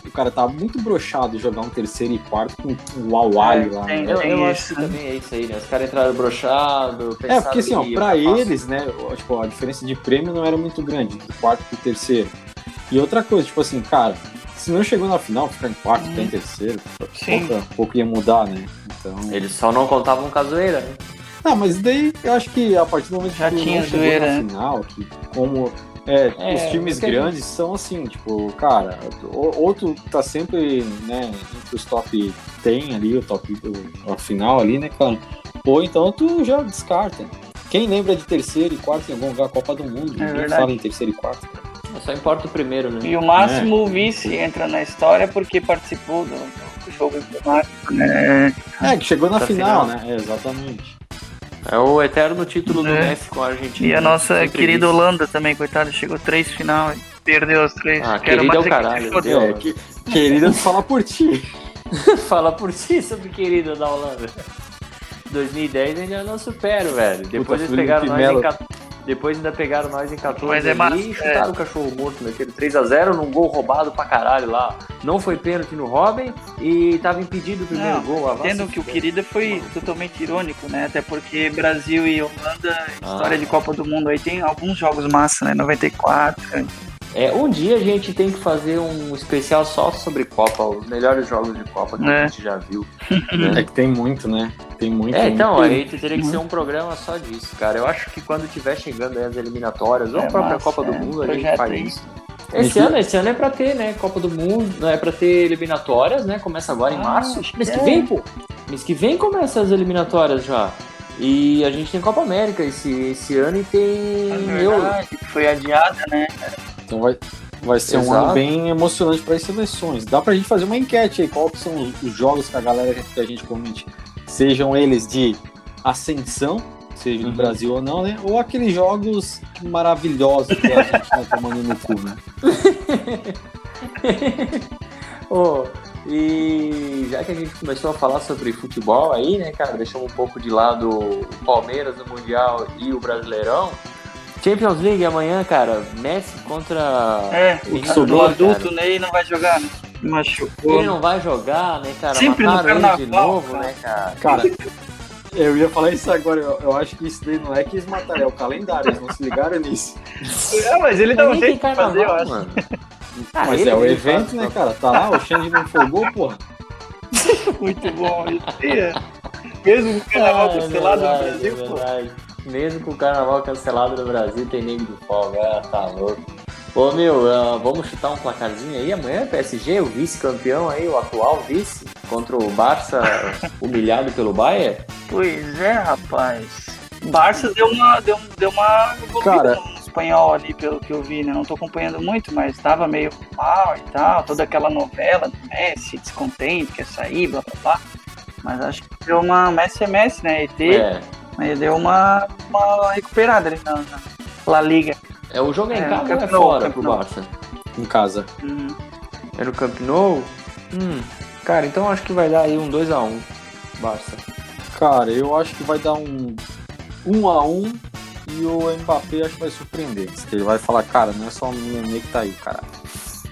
O 0.06 0.12
cara 0.12 0.30
tá 0.32 0.48
muito 0.48 0.80
brochado 0.82 1.38
jogar 1.40 1.62
um 1.62 1.70
terceiro 1.70 2.14
e 2.14 2.20
quarto 2.20 2.56
com 2.62 2.76
o 3.10 3.18
Awali 3.18 3.70
lá. 3.70 3.86
tem- 3.86 4.06
né? 4.06 4.14
Eu, 4.14 4.22
eu 4.22 4.46
acho 4.46 4.62
isso, 4.62 4.76
que 4.76 4.82
também 4.82 5.08
é 5.08 5.16
isso 5.16 5.36
aí, 5.36 5.48
né? 5.48 5.58
Os 5.58 5.66
caras 5.68 5.88
entraram 5.88 6.14
broxado, 6.14 7.18
É, 7.24 7.42
porque 7.42 7.60
assim, 7.60 7.74
ó, 7.76 7.84
pra 7.94 8.16
ficar 8.16 8.38
eles, 8.38 8.68
né, 8.68 8.86
tipo, 9.16 9.40
a 9.42 9.48
diferença 9.48 9.86
de 9.86 9.96
prêmio 9.96 10.34
não 10.34 10.46
era 10.46 10.56
muito 10.58 10.82
grande, 10.82 11.18
do 11.18 11.34
quarto 11.40 11.64
pro 11.66 11.78
terceiro. 11.78 12.30
E 12.92 13.00
outra 13.00 13.24
coisa, 13.24 13.48
tipo 13.48 13.60
assim, 13.62 13.82
cara, 13.82 14.16
se 14.56 14.72
não 14.72 14.84
chegou 14.84 15.08
na 15.08 15.18
final, 15.20 15.48
ficar 15.50 15.70
em 15.70 15.74
quarto, 15.74 16.08
ficar 16.10 16.22
em 16.22 16.28
terceiro, 16.28 16.80
Sim. 17.14 17.48
pouco, 17.48 17.66
pouco 17.76 17.98
ia 17.98 18.06
mudar, 18.06 18.46
né? 18.48 18.66
Então. 19.00 19.34
Eles 19.34 19.52
só 19.54 19.72
não 19.72 19.88
contavam 19.88 20.30
com 20.30 20.40
a 20.40 20.44
zoeira, 20.44 20.80
né? 20.82 20.94
Ah, 21.44 21.56
mas 21.56 21.80
daí 21.80 22.12
eu 22.24 22.34
acho 22.34 22.50
que 22.52 22.76
a 22.76 22.86
partir 22.86 23.10
do 23.10 23.18
momento 23.18 23.36
Já 23.36 23.50
que 23.52 23.58
tinha 23.58 23.82
não 23.82 23.88
chegou 23.88 24.00
zoeira, 24.06 24.26
na 24.26 24.32
né? 24.32 24.48
final, 24.50 24.80
que 24.82 25.08
como 25.34 25.72
é, 26.08 26.34
É, 26.38 26.56
os 26.56 26.72
times 26.72 27.04
a 27.04 27.08
grandes 27.08 27.46
são 27.46 27.74
assim, 27.74 28.06
tipo, 28.06 28.52
cara, 28.54 29.00
ou, 29.34 29.54
ou 29.56 29.74
tu 29.74 29.96
tá 30.12 30.22
sempre, 30.22 30.84
né, 31.04 31.32
entre 31.58 31.76
os 31.76 31.86
top 31.86 32.34
10 32.64 32.96
ali, 32.96 33.18
o 33.18 33.24
top, 33.24 33.54
o, 33.54 34.12
a 34.12 34.18
final 34.18 34.60
ali, 34.60 34.78
né, 34.78 34.90
cara? 34.90 35.18
Ou 35.66 35.84
então 35.84 36.12
tu 36.12 36.44
já 36.44 36.62
descarta. 36.62 37.26
Quem 37.70 37.88
lembra 37.88 38.16
de 38.16 38.24
terceiro 38.24 38.76
e 38.76 38.78
quarto 38.78 39.10
em 39.10 39.14
algum 39.14 39.30
lugar 39.30 39.50
Copa 39.50 39.76
do 39.76 39.84
Mundo? 39.84 40.12
Ninguém 40.12 40.28
verdade. 40.28 40.62
fala 40.62 40.72
em 40.72 40.78
terceiro 40.78 41.12
e 41.12 41.16
quarto. 41.16 41.48
Só 42.02 42.14
importa 42.14 42.48
o 42.48 42.50
primeiro, 42.50 42.92
né? 42.92 43.00
E 43.04 43.18
o 43.18 43.22
máximo 43.22 43.78
o 43.78 43.88
vice 43.88 44.36
entra 44.36 44.68
na 44.68 44.84
história 44.84 45.28
porque 45.28 45.60
participou 45.60 46.26
do, 46.26 46.36
do 46.86 46.92
jogo 46.92 47.18
emblemático, 47.18 47.94
né? 47.94 48.54
É, 48.82 48.98
que 48.98 49.06
chegou 49.06 49.30
na 49.30 49.40
final, 49.40 49.86
final. 49.86 50.06
né? 50.06 50.12
É, 50.12 50.16
exatamente. 50.16 50.98
É 51.72 51.78
o 51.78 52.02
eterno 52.02 52.46
título 52.46 52.84
do 52.84 52.90
É. 52.90 53.10
Messi 53.10 53.30
com 53.30 53.42
a 53.42 53.48
Argentina. 53.48 53.88
E 53.88 53.96
a 53.96 54.02
nossa 54.02 54.40
Sempre 54.40 54.58
querida 54.60 54.86
vice. 54.88 54.98
Holanda 54.98 55.28
também, 55.28 55.56
coitada, 55.56 55.92
chegou 55.92 56.20
três 56.20 56.52
final 56.52 56.94
e 56.94 57.00
perdeu 57.24 57.64
as 57.64 57.74
três. 57.74 58.02
Ah, 58.08 58.20
Quero 58.20 58.42
querida 58.42 58.56
é 58.56 58.58
o 58.58 58.62
é 58.62 58.64
que 58.64 58.70
caralho. 58.70 59.22
Deus. 59.22 59.44
É, 59.44 59.54
que, 59.54 59.76
querida, 60.12 60.54
fala 60.54 60.84
por 60.84 61.04
ti. 61.04 61.44
Fala 62.28 62.52
por 62.52 62.74
si 62.74 63.00
sobre 63.00 63.30
querida 63.30 63.76
da 63.76 63.88
Holanda. 63.88 64.26
2010 65.30 66.00
ainda 66.00 66.24
não 66.24 66.38
supero, 66.38 66.96
velho. 66.96 67.28
Depois 67.28 67.62
eles 67.62 67.70
Felipe 67.70 67.88
pegaram 67.88 68.08
nós 68.08 68.38
em 68.38 68.42
14. 68.42 68.75
Depois 69.06 69.38
ainda 69.38 69.52
pegaram 69.52 69.90
nós 69.90 70.12
em 70.12 70.16
14 70.16 70.46
Mas 70.46 70.66
é 70.66 70.70
ali 70.72 70.78
massa, 70.78 70.96
e 70.98 71.14
chutaram 71.14 71.52
o 71.52 71.56
cachorro 71.56 71.92
morto 71.96 72.24
naquele 72.24 72.52
3x0 72.52 73.14
num 73.16 73.30
gol 73.32 73.48
roubado 73.48 73.92
pra 73.92 74.06
caralho 74.06 74.50
lá. 74.50 74.76
Não 75.04 75.20
foi 75.20 75.38
pênalti 75.38 75.76
no 75.76 75.86
Robin 75.86 76.34
e 76.60 76.98
tava 76.98 77.22
impedido 77.22 77.64
o 77.64 77.68
primeiro 77.68 77.98
Não, 77.98 78.04
gol. 78.04 78.30
Ah, 78.30 78.34
vai 78.34 78.48
Entendo 78.52 78.66
se 78.68 78.74
que 78.74 78.80
o 78.80 78.84
querida 78.84 79.22
foi 79.24 79.62
totalmente 79.74 80.24
irônico, 80.24 80.68
né? 80.70 80.86
Até 80.86 81.02
porque 81.02 81.50
Brasil 81.52 82.08
e 82.08 82.22
Holanda, 82.22 82.86
história 82.94 83.36
Ah. 83.36 83.40
de 83.40 83.46
Copa 83.46 83.74
do 83.74 83.86
Mundo 83.86 84.10
aí 84.10 84.18
tem 84.18 84.42
alguns 84.42 84.78
jogos 84.78 85.06
massa, 85.12 85.46
né? 85.46 85.54
94. 85.54 86.42
É, 87.18 87.32
um 87.32 87.48
dia 87.50 87.78
a 87.78 87.80
gente 87.80 88.14
tem 88.14 88.30
que 88.30 88.38
fazer 88.38 88.78
um 88.78 89.16
especial 89.16 89.64
só 89.64 89.90
sobre 89.92 90.26
Copa, 90.26 90.64
os 90.64 90.86
melhores 90.86 91.28
jogos 91.30 91.58
de 91.58 91.64
Copa 91.72 91.98
que 91.98 92.04
É. 92.04 92.24
a 92.24 92.28
gente 92.28 92.44
já 92.44 92.58
viu. 92.58 92.86
É 93.32 93.38
né? 93.38 93.64
que 93.64 93.72
tem 93.72 93.88
muito, 93.88 94.28
né? 94.28 94.52
Tem 94.78 94.90
muito. 94.92 95.16
É, 95.16 95.30
então, 95.30 95.56
muito. 95.56 95.72
aí 95.72 95.86
teria 96.00 96.18
que 96.18 96.26
ser 96.26 96.38
um 96.38 96.48
programa 96.48 96.94
só 96.98 97.18
disso, 97.18 97.56
cara. 97.58 97.78
Eu 97.78 97.88
acho 97.88 98.10
que 98.12 98.20
quando 98.20 98.52
tiver 98.52 98.76
chegando 98.78 99.18
aí 99.18 99.24
as 99.26 99.38
eliminatórias, 99.38 100.14
ou 100.14 100.20
É 100.20 100.26
a 100.26 100.28
própria 100.28 100.54
massa, 100.56 100.64
Copa 100.66 100.84
do 100.84 100.94
é. 100.94 101.00
Mundo, 101.00 101.22
a 101.24 101.34
gente 101.34 101.56
faz 101.56 101.88
isso. 101.88 102.02
Esse 102.54 102.80
ano, 102.80 102.98
esse 102.98 103.16
ano 103.18 103.30
é 103.30 103.34
pra 103.34 103.50
ter, 103.50 103.76
né? 103.76 103.94
Copa 104.00 104.20
do 104.20 104.30
Mundo, 104.30 104.88
é 104.88 104.98
pra 104.98 105.12
ter 105.12 105.46
eliminatórias, 105.46 106.26
né? 106.26 106.38
Começa 106.40 106.72
agora 106.74 106.94
em 106.94 106.98
Ah, 106.98 107.04
março. 107.04 107.40
acho 107.40 107.52
que 107.52 107.58
Mês 107.58 107.70
que 107.70 107.80
é. 107.80 107.84
vem, 107.84 108.06
pô. 108.06 108.22
Mês 108.70 108.84
que 108.84 108.94
vem 108.94 109.18
começa 109.18 109.62
as 109.62 109.72
eliminatórias 109.72 110.44
já. 110.44 110.70
E 111.18 111.64
a 111.64 111.72
gente 111.72 111.92
tem 111.92 112.02
Copa 112.02 112.22
América 112.22 112.62
esse, 112.64 112.92
esse 113.12 113.38
ano 113.38 113.60
e 113.60 113.64
tem 113.64 114.32
É 114.34 114.38
verdade, 114.38 115.08
que 115.08 115.26
foi 115.26 115.48
adiada, 115.48 115.98
né? 116.10 116.28
Então 116.86 117.02
vai, 117.02 117.18
vai 117.64 117.80
ser 117.80 117.98
um 117.98 118.02
Exato. 118.02 118.26
ano 118.26 118.34
bem 118.34 118.70
emocionante 118.70 119.22
para 119.22 119.36
as 119.36 119.42
seleções. 119.42 120.06
Dá 120.06 120.22
pra 120.22 120.36
gente 120.36 120.48
fazer 120.48 120.66
uma 120.66 120.78
enquete 120.78 121.24
aí, 121.24 121.28
qual 121.28 121.50
são 121.56 121.76
os, 121.76 122.04
os 122.04 122.14
jogos 122.16 122.48
que 122.48 122.56
a 122.58 122.62
galera 122.62 122.94
que 122.94 123.20
a 123.20 123.26
gente 123.26 123.44
comente. 123.44 123.86
Sejam 124.28 124.76
eles 124.76 125.08
de 125.08 125.36
ascensão, 125.84 126.62
seja 126.96 127.24
do 127.24 127.30
Uhum. 127.30 127.36
Brasil 127.36 127.74
ou 127.74 127.82
não, 127.82 128.04
né? 128.04 128.18
Ou 128.24 128.40
aqueles 128.40 128.74
jogos 128.74 129.42
maravilhosos 129.64 130.58
que 130.60 130.72
a 130.72 130.84
gente 130.84 131.10
tá 131.10 131.24
tomando 131.36 131.64
no 131.64 131.76
cu, 131.76 131.94
né? 132.02 132.16
Ô, 135.30 135.64
e 136.08 137.08
já 137.10 137.24
que 137.24 137.32
a 137.32 137.36
gente 137.36 137.54
começou 137.56 137.92
a 137.92 137.94
falar 137.94 138.20
sobre 138.22 138.52
futebol 138.54 139.12
aí, 139.12 139.38
né, 139.40 139.52
cara, 139.52 139.74
deixamos 139.74 140.12
um 140.12 140.16
pouco 140.16 140.40
de 140.40 140.50
lado 140.50 140.90
o 140.90 141.26
Palmeiras 141.46 141.98
no 141.98 142.06
Mundial 142.06 142.68
e 142.78 142.94
o 142.94 143.00
Brasileirão. 143.00 143.72
Champions 144.46 144.80
League 144.80 145.04
amanhã, 145.04 145.44
cara, 145.44 145.84
Messi 145.98 146.38
contra. 146.44 146.80
É, 147.32 147.60
o 147.68 147.78
o 147.78 147.86
sobrou, 147.88 148.28
adulto 148.28 148.70
cara. 148.70 148.76
Ney 148.76 149.00
não 149.00 149.10
vai 149.10 149.26
jogar, 149.26 149.60
né? 149.60 149.68
Machucou. 150.04 150.78
Ele 150.78 150.86
não 150.86 151.02
vai 151.02 151.20
jogar, 151.20 151.82
né, 151.82 151.92
cara? 152.00 152.14
Sempre 152.14 152.46
no 152.46 152.52
Mataram 152.52 152.70
ele 152.70 152.80
de 152.80 152.88
carnaval, 153.12 153.28
novo, 153.28 153.52
cara. 153.54 153.64
né, 153.66 153.74
cara? 153.82 154.16
Cara, 154.22 154.44
eu 155.34 155.58
ia 155.58 155.68
falar 155.68 155.90
isso 155.90 156.12
agora, 156.12 156.42
eu, 156.42 156.60
eu 156.62 156.78
acho 156.78 156.96
que 156.96 157.08
isso 157.08 157.26
daí 157.26 157.40
não 157.40 157.56
é 157.56 157.64
que 157.64 157.76
eles 157.78 157.88
mataram, 157.88 158.22
é 158.22 158.28
o 158.28 158.32
calendário, 158.32 158.92
eles 158.92 159.02
não 159.02 159.12
se 159.12 159.24
ligaram 159.24 159.60
nisso. 159.60 159.96
É, 160.54 160.78
mas 160.78 161.00
ele 161.00 161.16
dá 161.16 161.28
um 161.28 161.36
jeito 161.36 161.68
de 161.68 161.76
fazer, 161.76 162.04
eu 162.06 162.12
acho. 162.14 162.30
mano. 162.30 162.48
Ah, 163.34 163.46
Mas 163.48 163.62
ele 163.62 163.70
é 163.72 163.76
o 163.76 163.80
que 163.80 163.88
evento, 163.88 164.26
faz, 164.26 164.34
né, 164.34 164.52
cara? 164.54 164.74
Tá 164.76 164.92
lá, 164.92 165.10
o 165.10 165.20
Xande 165.22 165.50
não 165.50 165.68
folgou, 165.68 166.12
porra. 166.12 166.38
Muito 167.60 167.92
bom. 167.94 168.26
isso. 168.30 168.46
É. 168.62 168.94
Mesmo 169.66 170.02
com 170.02 170.08
o 170.08 170.12
carnaval 170.12 170.50
é 170.52 170.60
cancelado 170.60 171.02
no 171.02 171.18
Brasil, 171.18 171.58
é 171.58 171.68
pô. 171.68 171.76
Mesmo 172.46 172.80
com 172.82 172.92
o 172.92 172.98
carnaval 172.98 173.42
cancelado 173.42 174.02
no 174.02 174.08
Brasil, 174.08 174.46
tem 174.46 174.62
nego 174.62 174.86
de 174.86 175.06
folga. 175.06 175.40
Ah, 175.42 175.62
tá 175.62 175.86
louco. 175.88 176.22
Ô 176.76 176.92
meu, 176.92 177.32
ah, 177.32 177.58
vamos 177.58 177.88
chutar 177.88 178.12
um 178.12 178.18
placarzinho 178.18 178.78
aí 178.78 178.92
amanhã, 178.92 179.26
PSG, 179.26 179.80
o 179.80 179.86
vice-campeão 179.86 180.70
aí, 180.70 180.88
o 180.88 180.98
atual 180.98 181.42
vice, 181.42 181.86
contra 182.10 182.36
o 182.36 182.50
Barça 182.52 183.02
humilhado 183.62 184.12
pelo 184.12 184.34
Bayern. 184.34 184.78
Pois 185.10 185.60
é, 185.62 185.72
rapaz. 185.72 186.66
Barça 187.06 187.54
deu 187.54 187.68
uma, 187.68 188.00
deu, 188.02 188.20
deu 188.38 188.50
uma 188.50 188.96
Cara. 189.24 189.56
no 189.56 189.80
espanhol 189.80 190.34
ali, 190.34 190.54
pelo 190.54 190.80
que 190.80 190.92
eu 190.92 191.02
vi, 191.02 191.24
né? 191.24 191.32
Não 191.32 191.44
tô 191.44 191.54
acompanhando 191.54 192.02
muito, 192.02 192.34
mas 192.34 192.58
tava 192.58 192.88
meio 192.88 193.10
mal 193.38 193.76
e 193.78 193.92
tal. 193.92 194.24
Toda 194.24 194.44
aquela 194.44 194.70
novela 194.70 195.30
do 195.30 195.38
Messi, 195.48 195.98
descontente, 195.98 196.72
quer 196.74 196.86
sair, 196.86 197.28
blá 197.28 197.42
blá 197.42 197.56
blá. 197.62 197.82
Mas 198.44 198.62
acho 198.62 198.84
que 198.84 199.06
deu 199.06 199.20
uma. 199.22 199.50
Messi 199.52 199.84
é 199.84 199.88
Messi, 199.88 200.24
né? 200.24 200.44
ET, 200.44 200.60
É, 200.60 201.00
mas 201.38 201.60
deu 201.60 201.76
uma, 201.76 202.28
uma 202.50 202.94
recuperada 202.94 203.50
ali 203.50 203.60
na, 203.64 203.74
na 203.76 204.00
La 204.48 204.62
Liga. 204.62 204.96
é 205.32 205.42
o 205.42 205.52
jogo 205.54 205.72
é 205.74 205.80
em 205.80 205.82
É, 205.82 205.90
casa 205.90 206.14
ou 206.14 206.22
é 206.22 206.28
fora 206.28 206.70
pro 206.70 206.82
Nou. 206.84 206.98
Barça? 206.98 207.24
Em 207.78 207.86
casa. 207.86 208.26
Hum. 208.44 208.68
É 209.38 209.44
no 209.44 209.52
Camp 209.52 209.80
Nou? 209.82 210.24
Hum, 210.74 211.02
cara, 211.44 211.66
então 211.66 211.90
acho 211.90 212.04
que 212.04 212.14
vai 212.14 212.30
dar 212.30 212.42
aí 212.42 212.58
um 212.58 212.70
2x1 212.70 213.20
Barça. 213.80 214.12
Cara, 214.80 215.12
eu 215.12 215.36
acho 215.36 215.54
que 215.56 215.64
vai 215.64 215.78
dar 215.80 215.94
um 215.94 216.36
1 217.06 217.18
um 217.18 217.30
a 217.30 217.46
1 217.46 217.50
um, 217.52 217.74
e 218.32 218.46
o 218.46 218.76
Mbappé 218.80 219.22
acho 219.26 219.36
que 219.36 219.40
vai 219.42 219.50
surpreender. 219.52 220.10
Ele 220.32 220.44
vai 220.44 220.58
falar, 220.58 220.84
cara, 220.84 221.12
não 221.14 221.28
é 221.28 221.30
só 221.30 221.50
o 221.50 221.54
Nenê 221.54 222.00
que 222.00 222.08
tá 222.08 222.22
aí, 222.22 222.32
cara. 222.34 222.62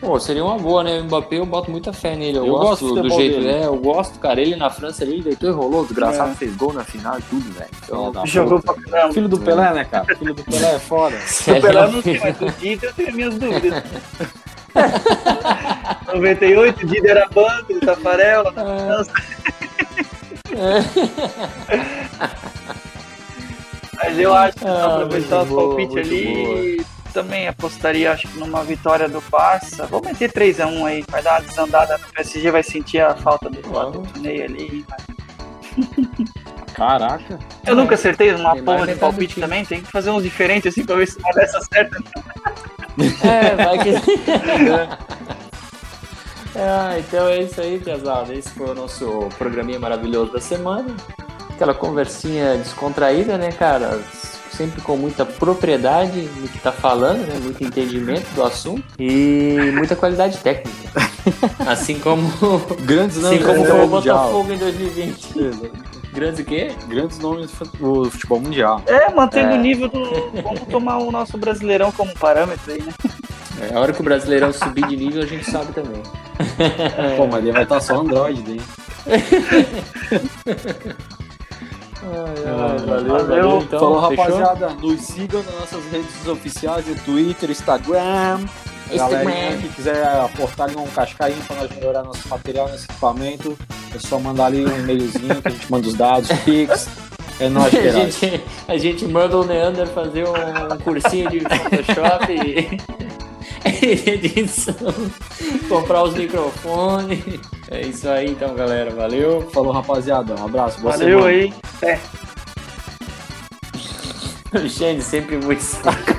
Pô, 0.03 0.19
seria 0.19 0.43
uma 0.43 0.57
boa, 0.57 0.83
né? 0.83 0.99
O 0.99 1.05
Mbappé, 1.05 1.37
eu 1.37 1.45
boto 1.45 1.71
muita 1.71 1.93
fé 1.93 2.13
nele. 2.15 2.37
Eu, 2.37 2.45
Eu 2.45 2.53
gosto, 2.55 2.85
gosto 2.89 2.95
do 2.95 3.01
do, 3.03 3.09
jeito. 3.15 3.39
dele. 3.39 3.49
É, 3.51 3.65
eu 3.67 3.75
gosto, 3.77 4.19
cara. 4.19 4.41
Ele 4.41 4.55
na 4.57 4.69
França, 4.69 5.03
ele 5.03 5.21
deitou 5.21 5.49
e 5.49 5.53
rolou. 5.53 5.83
Desgraçado, 5.85 6.31
É. 6.31 6.35
fez 6.35 6.55
gol 6.57 6.73
na 6.73 6.83
final 6.83 7.17
e 7.17 7.21
tudo, 7.21 7.51
velho. 7.53 7.69
Então, 7.83 8.25
Jogou 8.25 8.61
pra 8.61 8.73
caramba. 8.73 9.13
Filho 9.13 9.29
do 9.29 9.39
Pelé, 9.39 9.73
né, 9.73 9.85
cara? 9.85 10.05
Filho 10.15 10.33
do 10.33 10.43
Pelé 10.43 10.75
é 10.75 10.79
foda. 10.79 11.15
O 11.47 11.61
Pelé 11.61 11.87
não 11.87 12.01
sei, 12.01 12.19
mas 12.19 12.41
o 12.41 12.51
Dida 12.59 12.85
eu 12.87 12.93
tenho 12.93 13.13
minhas 13.13 13.35
dúvidas. 13.35 13.83
98, 16.13 16.83
o 16.83 16.87
Dida 16.87 17.09
era 17.11 17.29
banco 17.29 17.79
Tafarel. 17.79 18.43
Mas 23.95 24.19
eu 24.19 24.33
acho 24.33 24.57
que 24.57 24.65
Ah, 24.67 24.73
pra 24.73 24.95
aproveitar 24.95 25.37
muito 25.37 25.43
os 25.43 25.49
boa, 25.49 25.67
palpites 25.75 25.97
ali, 25.97 26.85
também 27.13 27.47
apostaria, 27.47 28.11
acho 28.11 28.27
que 28.27 28.39
numa 28.39 28.63
vitória 28.63 29.07
do 29.07 29.21
Barça. 29.29 29.85
Vou 29.85 30.01
meter 30.03 30.31
3x1 30.31 30.85
aí, 30.85 31.05
vai 31.07 31.21
dar 31.21 31.39
uma 31.39 31.47
desandada 31.47 31.97
no 31.97 32.07
PSG, 32.07 32.51
vai 32.51 32.63
sentir 32.63 32.99
a 32.99 33.15
falta 33.15 33.49
do 33.49 34.19
Ney 34.19 34.41
ali. 34.41 34.85
Caraca. 36.73 37.39
Eu 37.65 37.75
nunca 37.75 37.93
acertei 37.95 38.33
uma 38.33 38.53
Tem 38.53 38.63
porra 38.63 38.87
de 38.87 38.95
palpite 38.95 39.39
também, 39.39 39.63
tem 39.63 39.81
que 39.81 39.91
fazer 39.91 40.09
uns 40.09 40.23
diferentes 40.23 40.73
assim 40.73 40.83
pra 40.83 40.95
ver 40.95 41.07
se 41.07 41.19
uma 41.19 41.31
dessa 41.31 41.61
certa. 41.61 41.97
É, 42.95 43.55
vai 43.55 43.79
que. 43.79 43.89
ah, 46.55 46.95
então 46.99 47.27
é 47.27 47.41
isso 47.41 47.59
aí, 47.59 47.79
Piazada. 47.79 48.35
Esse 48.35 48.51
foi 48.51 48.69
o 48.69 48.75
nosso 48.75 49.29
programinha 49.35 49.79
maravilhoso 49.79 50.31
da 50.31 50.39
semana. 50.39 50.95
Aquela 51.49 51.73
conversinha 51.73 52.55
descontraída, 52.55 53.35
né, 53.35 53.51
cara? 53.51 53.99
Sempre 54.55 54.81
com 54.81 54.95
muita 54.95 55.25
propriedade 55.25 56.29
no 56.37 56.47
que 56.47 56.59
tá 56.59 56.71
falando, 56.71 57.25
né? 57.27 57.39
Muito 57.41 57.63
entendimento 57.63 58.27
do 58.35 58.43
assunto 58.43 58.83
e 58.99 59.71
muita 59.73 59.95
qualidade 59.95 60.37
técnica. 60.37 61.01
Assim 61.65 61.97
como, 61.99 62.21
Grandes 62.81 63.17
assim 63.23 63.39
como 63.39 63.53
nomes 63.55 63.69
foi 63.69 63.79
do 63.79 63.85
o 63.85 63.89
Mundial. 63.89 64.17
Botafogo 64.19 64.53
em 64.53 64.57
2020. 64.57 65.39
Exato. 65.39 65.71
Grandes 66.13 66.39
o 66.41 66.45
quê? 66.45 66.71
Grandes 66.87 67.17
nomes 67.19 67.49
do 67.79 68.09
futebol 68.11 68.39
mundial. 68.39 68.81
É, 68.85 69.09
mantendo 69.11 69.53
É. 69.53 69.57
o 69.57 69.61
nível 69.61 69.87
do. 69.89 70.03
Vamos 70.43 70.61
tomar 70.69 70.97
o 70.99 71.11
nosso 71.11 71.35
brasileirão 71.37 71.91
como 71.91 72.13
parâmetro 72.13 72.71
aí, 72.71 72.81
né? 72.83 72.93
É, 73.61 73.73
a 73.73 73.79
hora 73.79 73.91
que 73.93 74.01
o 74.01 74.03
Brasileirão 74.03 74.51
subir 74.53 74.85
de 74.87 74.95
nível, 74.97 75.23
a 75.23 75.25
gente 75.25 75.49
sabe 75.49 75.71
também. 75.73 76.01
Pô, 77.17 77.25
mas 77.27 77.41
ele 77.43 77.51
vai 77.53 77.63
estar 77.63 77.79
só 77.79 77.99
Android 78.01 78.41
daí. 78.43 78.61
valeu, 82.85 83.07
Valeu. 83.07 83.61
então. 83.61 83.79
Falou, 83.79 84.09
fechou? 84.09 84.25
rapaziada. 84.25 84.69
Nos 84.75 85.01
sigam 85.01 85.43
nas 85.43 85.55
nossas 85.55 85.85
redes 85.91 86.27
oficiais, 86.27 86.85
no 86.87 86.95
Twitter, 86.95 87.49
Instagram. 87.51 88.45
Galerinha 88.93 89.57
que 89.57 89.69
quiser 89.69 90.05
aportar 90.05 90.67
ali 90.67 90.77
um 90.77 90.85
cascainho 90.87 91.41
para 91.47 91.55
nós 91.55 91.71
melhorar 91.71 92.03
nosso 92.03 92.27
material 92.27 92.69
nesse 92.69 92.85
equipamento, 92.85 93.57
é 93.95 93.97
só 93.97 94.19
mandar 94.19 94.47
ali 94.47 94.65
um 94.65 94.79
e-mailzinho 94.79 95.41
que 95.41 95.47
a 95.47 95.51
gente 95.51 95.71
manda 95.71 95.87
os 95.87 95.93
dados, 95.95 96.29
Pix. 96.45 96.87
É 97.39 97.49
nóis, 97.49 97.73
A 97.73 97.79
gente, 97.79 98.43
a 98.67 98.77
gente 98.77 99.05
manda 99.07 99.37
o 99.37 99.43
Neander 99.43 99.87
fazer 99.87 100.25
um, 100.25 100.73
um 100.73 100.77
cursinho 100.79 101.29
de 101.29 101.39
Photoshop 101.39 102.31
e 102.31 102.77
edição, 104.07 104.75
comprar 105.67 106.03
os 106.03 106.13
microfones. 106.13 107.23
É 107.69 107.81
isso 107.81 108.07
aí 108.09 108.31
então, 108.31 108.55
galera. 108.55 108.91
Valeu. 108.91 109.49
Falou, 109.51 109.71
rapaziada. 109.71 110.35
Um 110.39 110.45
abraço. 110.45 110.79
Boa 110.81 110.97
Valeu 110.97 111.23
semana. 111.23 111.27
aí. 111.27 111.53
É. 111.81 111.99
O 114.57 114.69
Xande 114.69 115.01
sempre 115.01 115.37
muito 115.37 115.61
saco. 115.61 116.13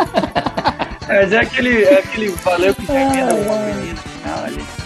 Mas 1.06 1.32
é 1.32 1.38
aquele, 1.38 1.82
é 1.84 1.98
aquele 1.98 2.28
valeu 2.28 2.74
que 2.74 2.86
com 2.86 2.92
uma 2.92 3.56
menina 3.56 3.96
final 3.96 4.44
ali. 4.44 4.79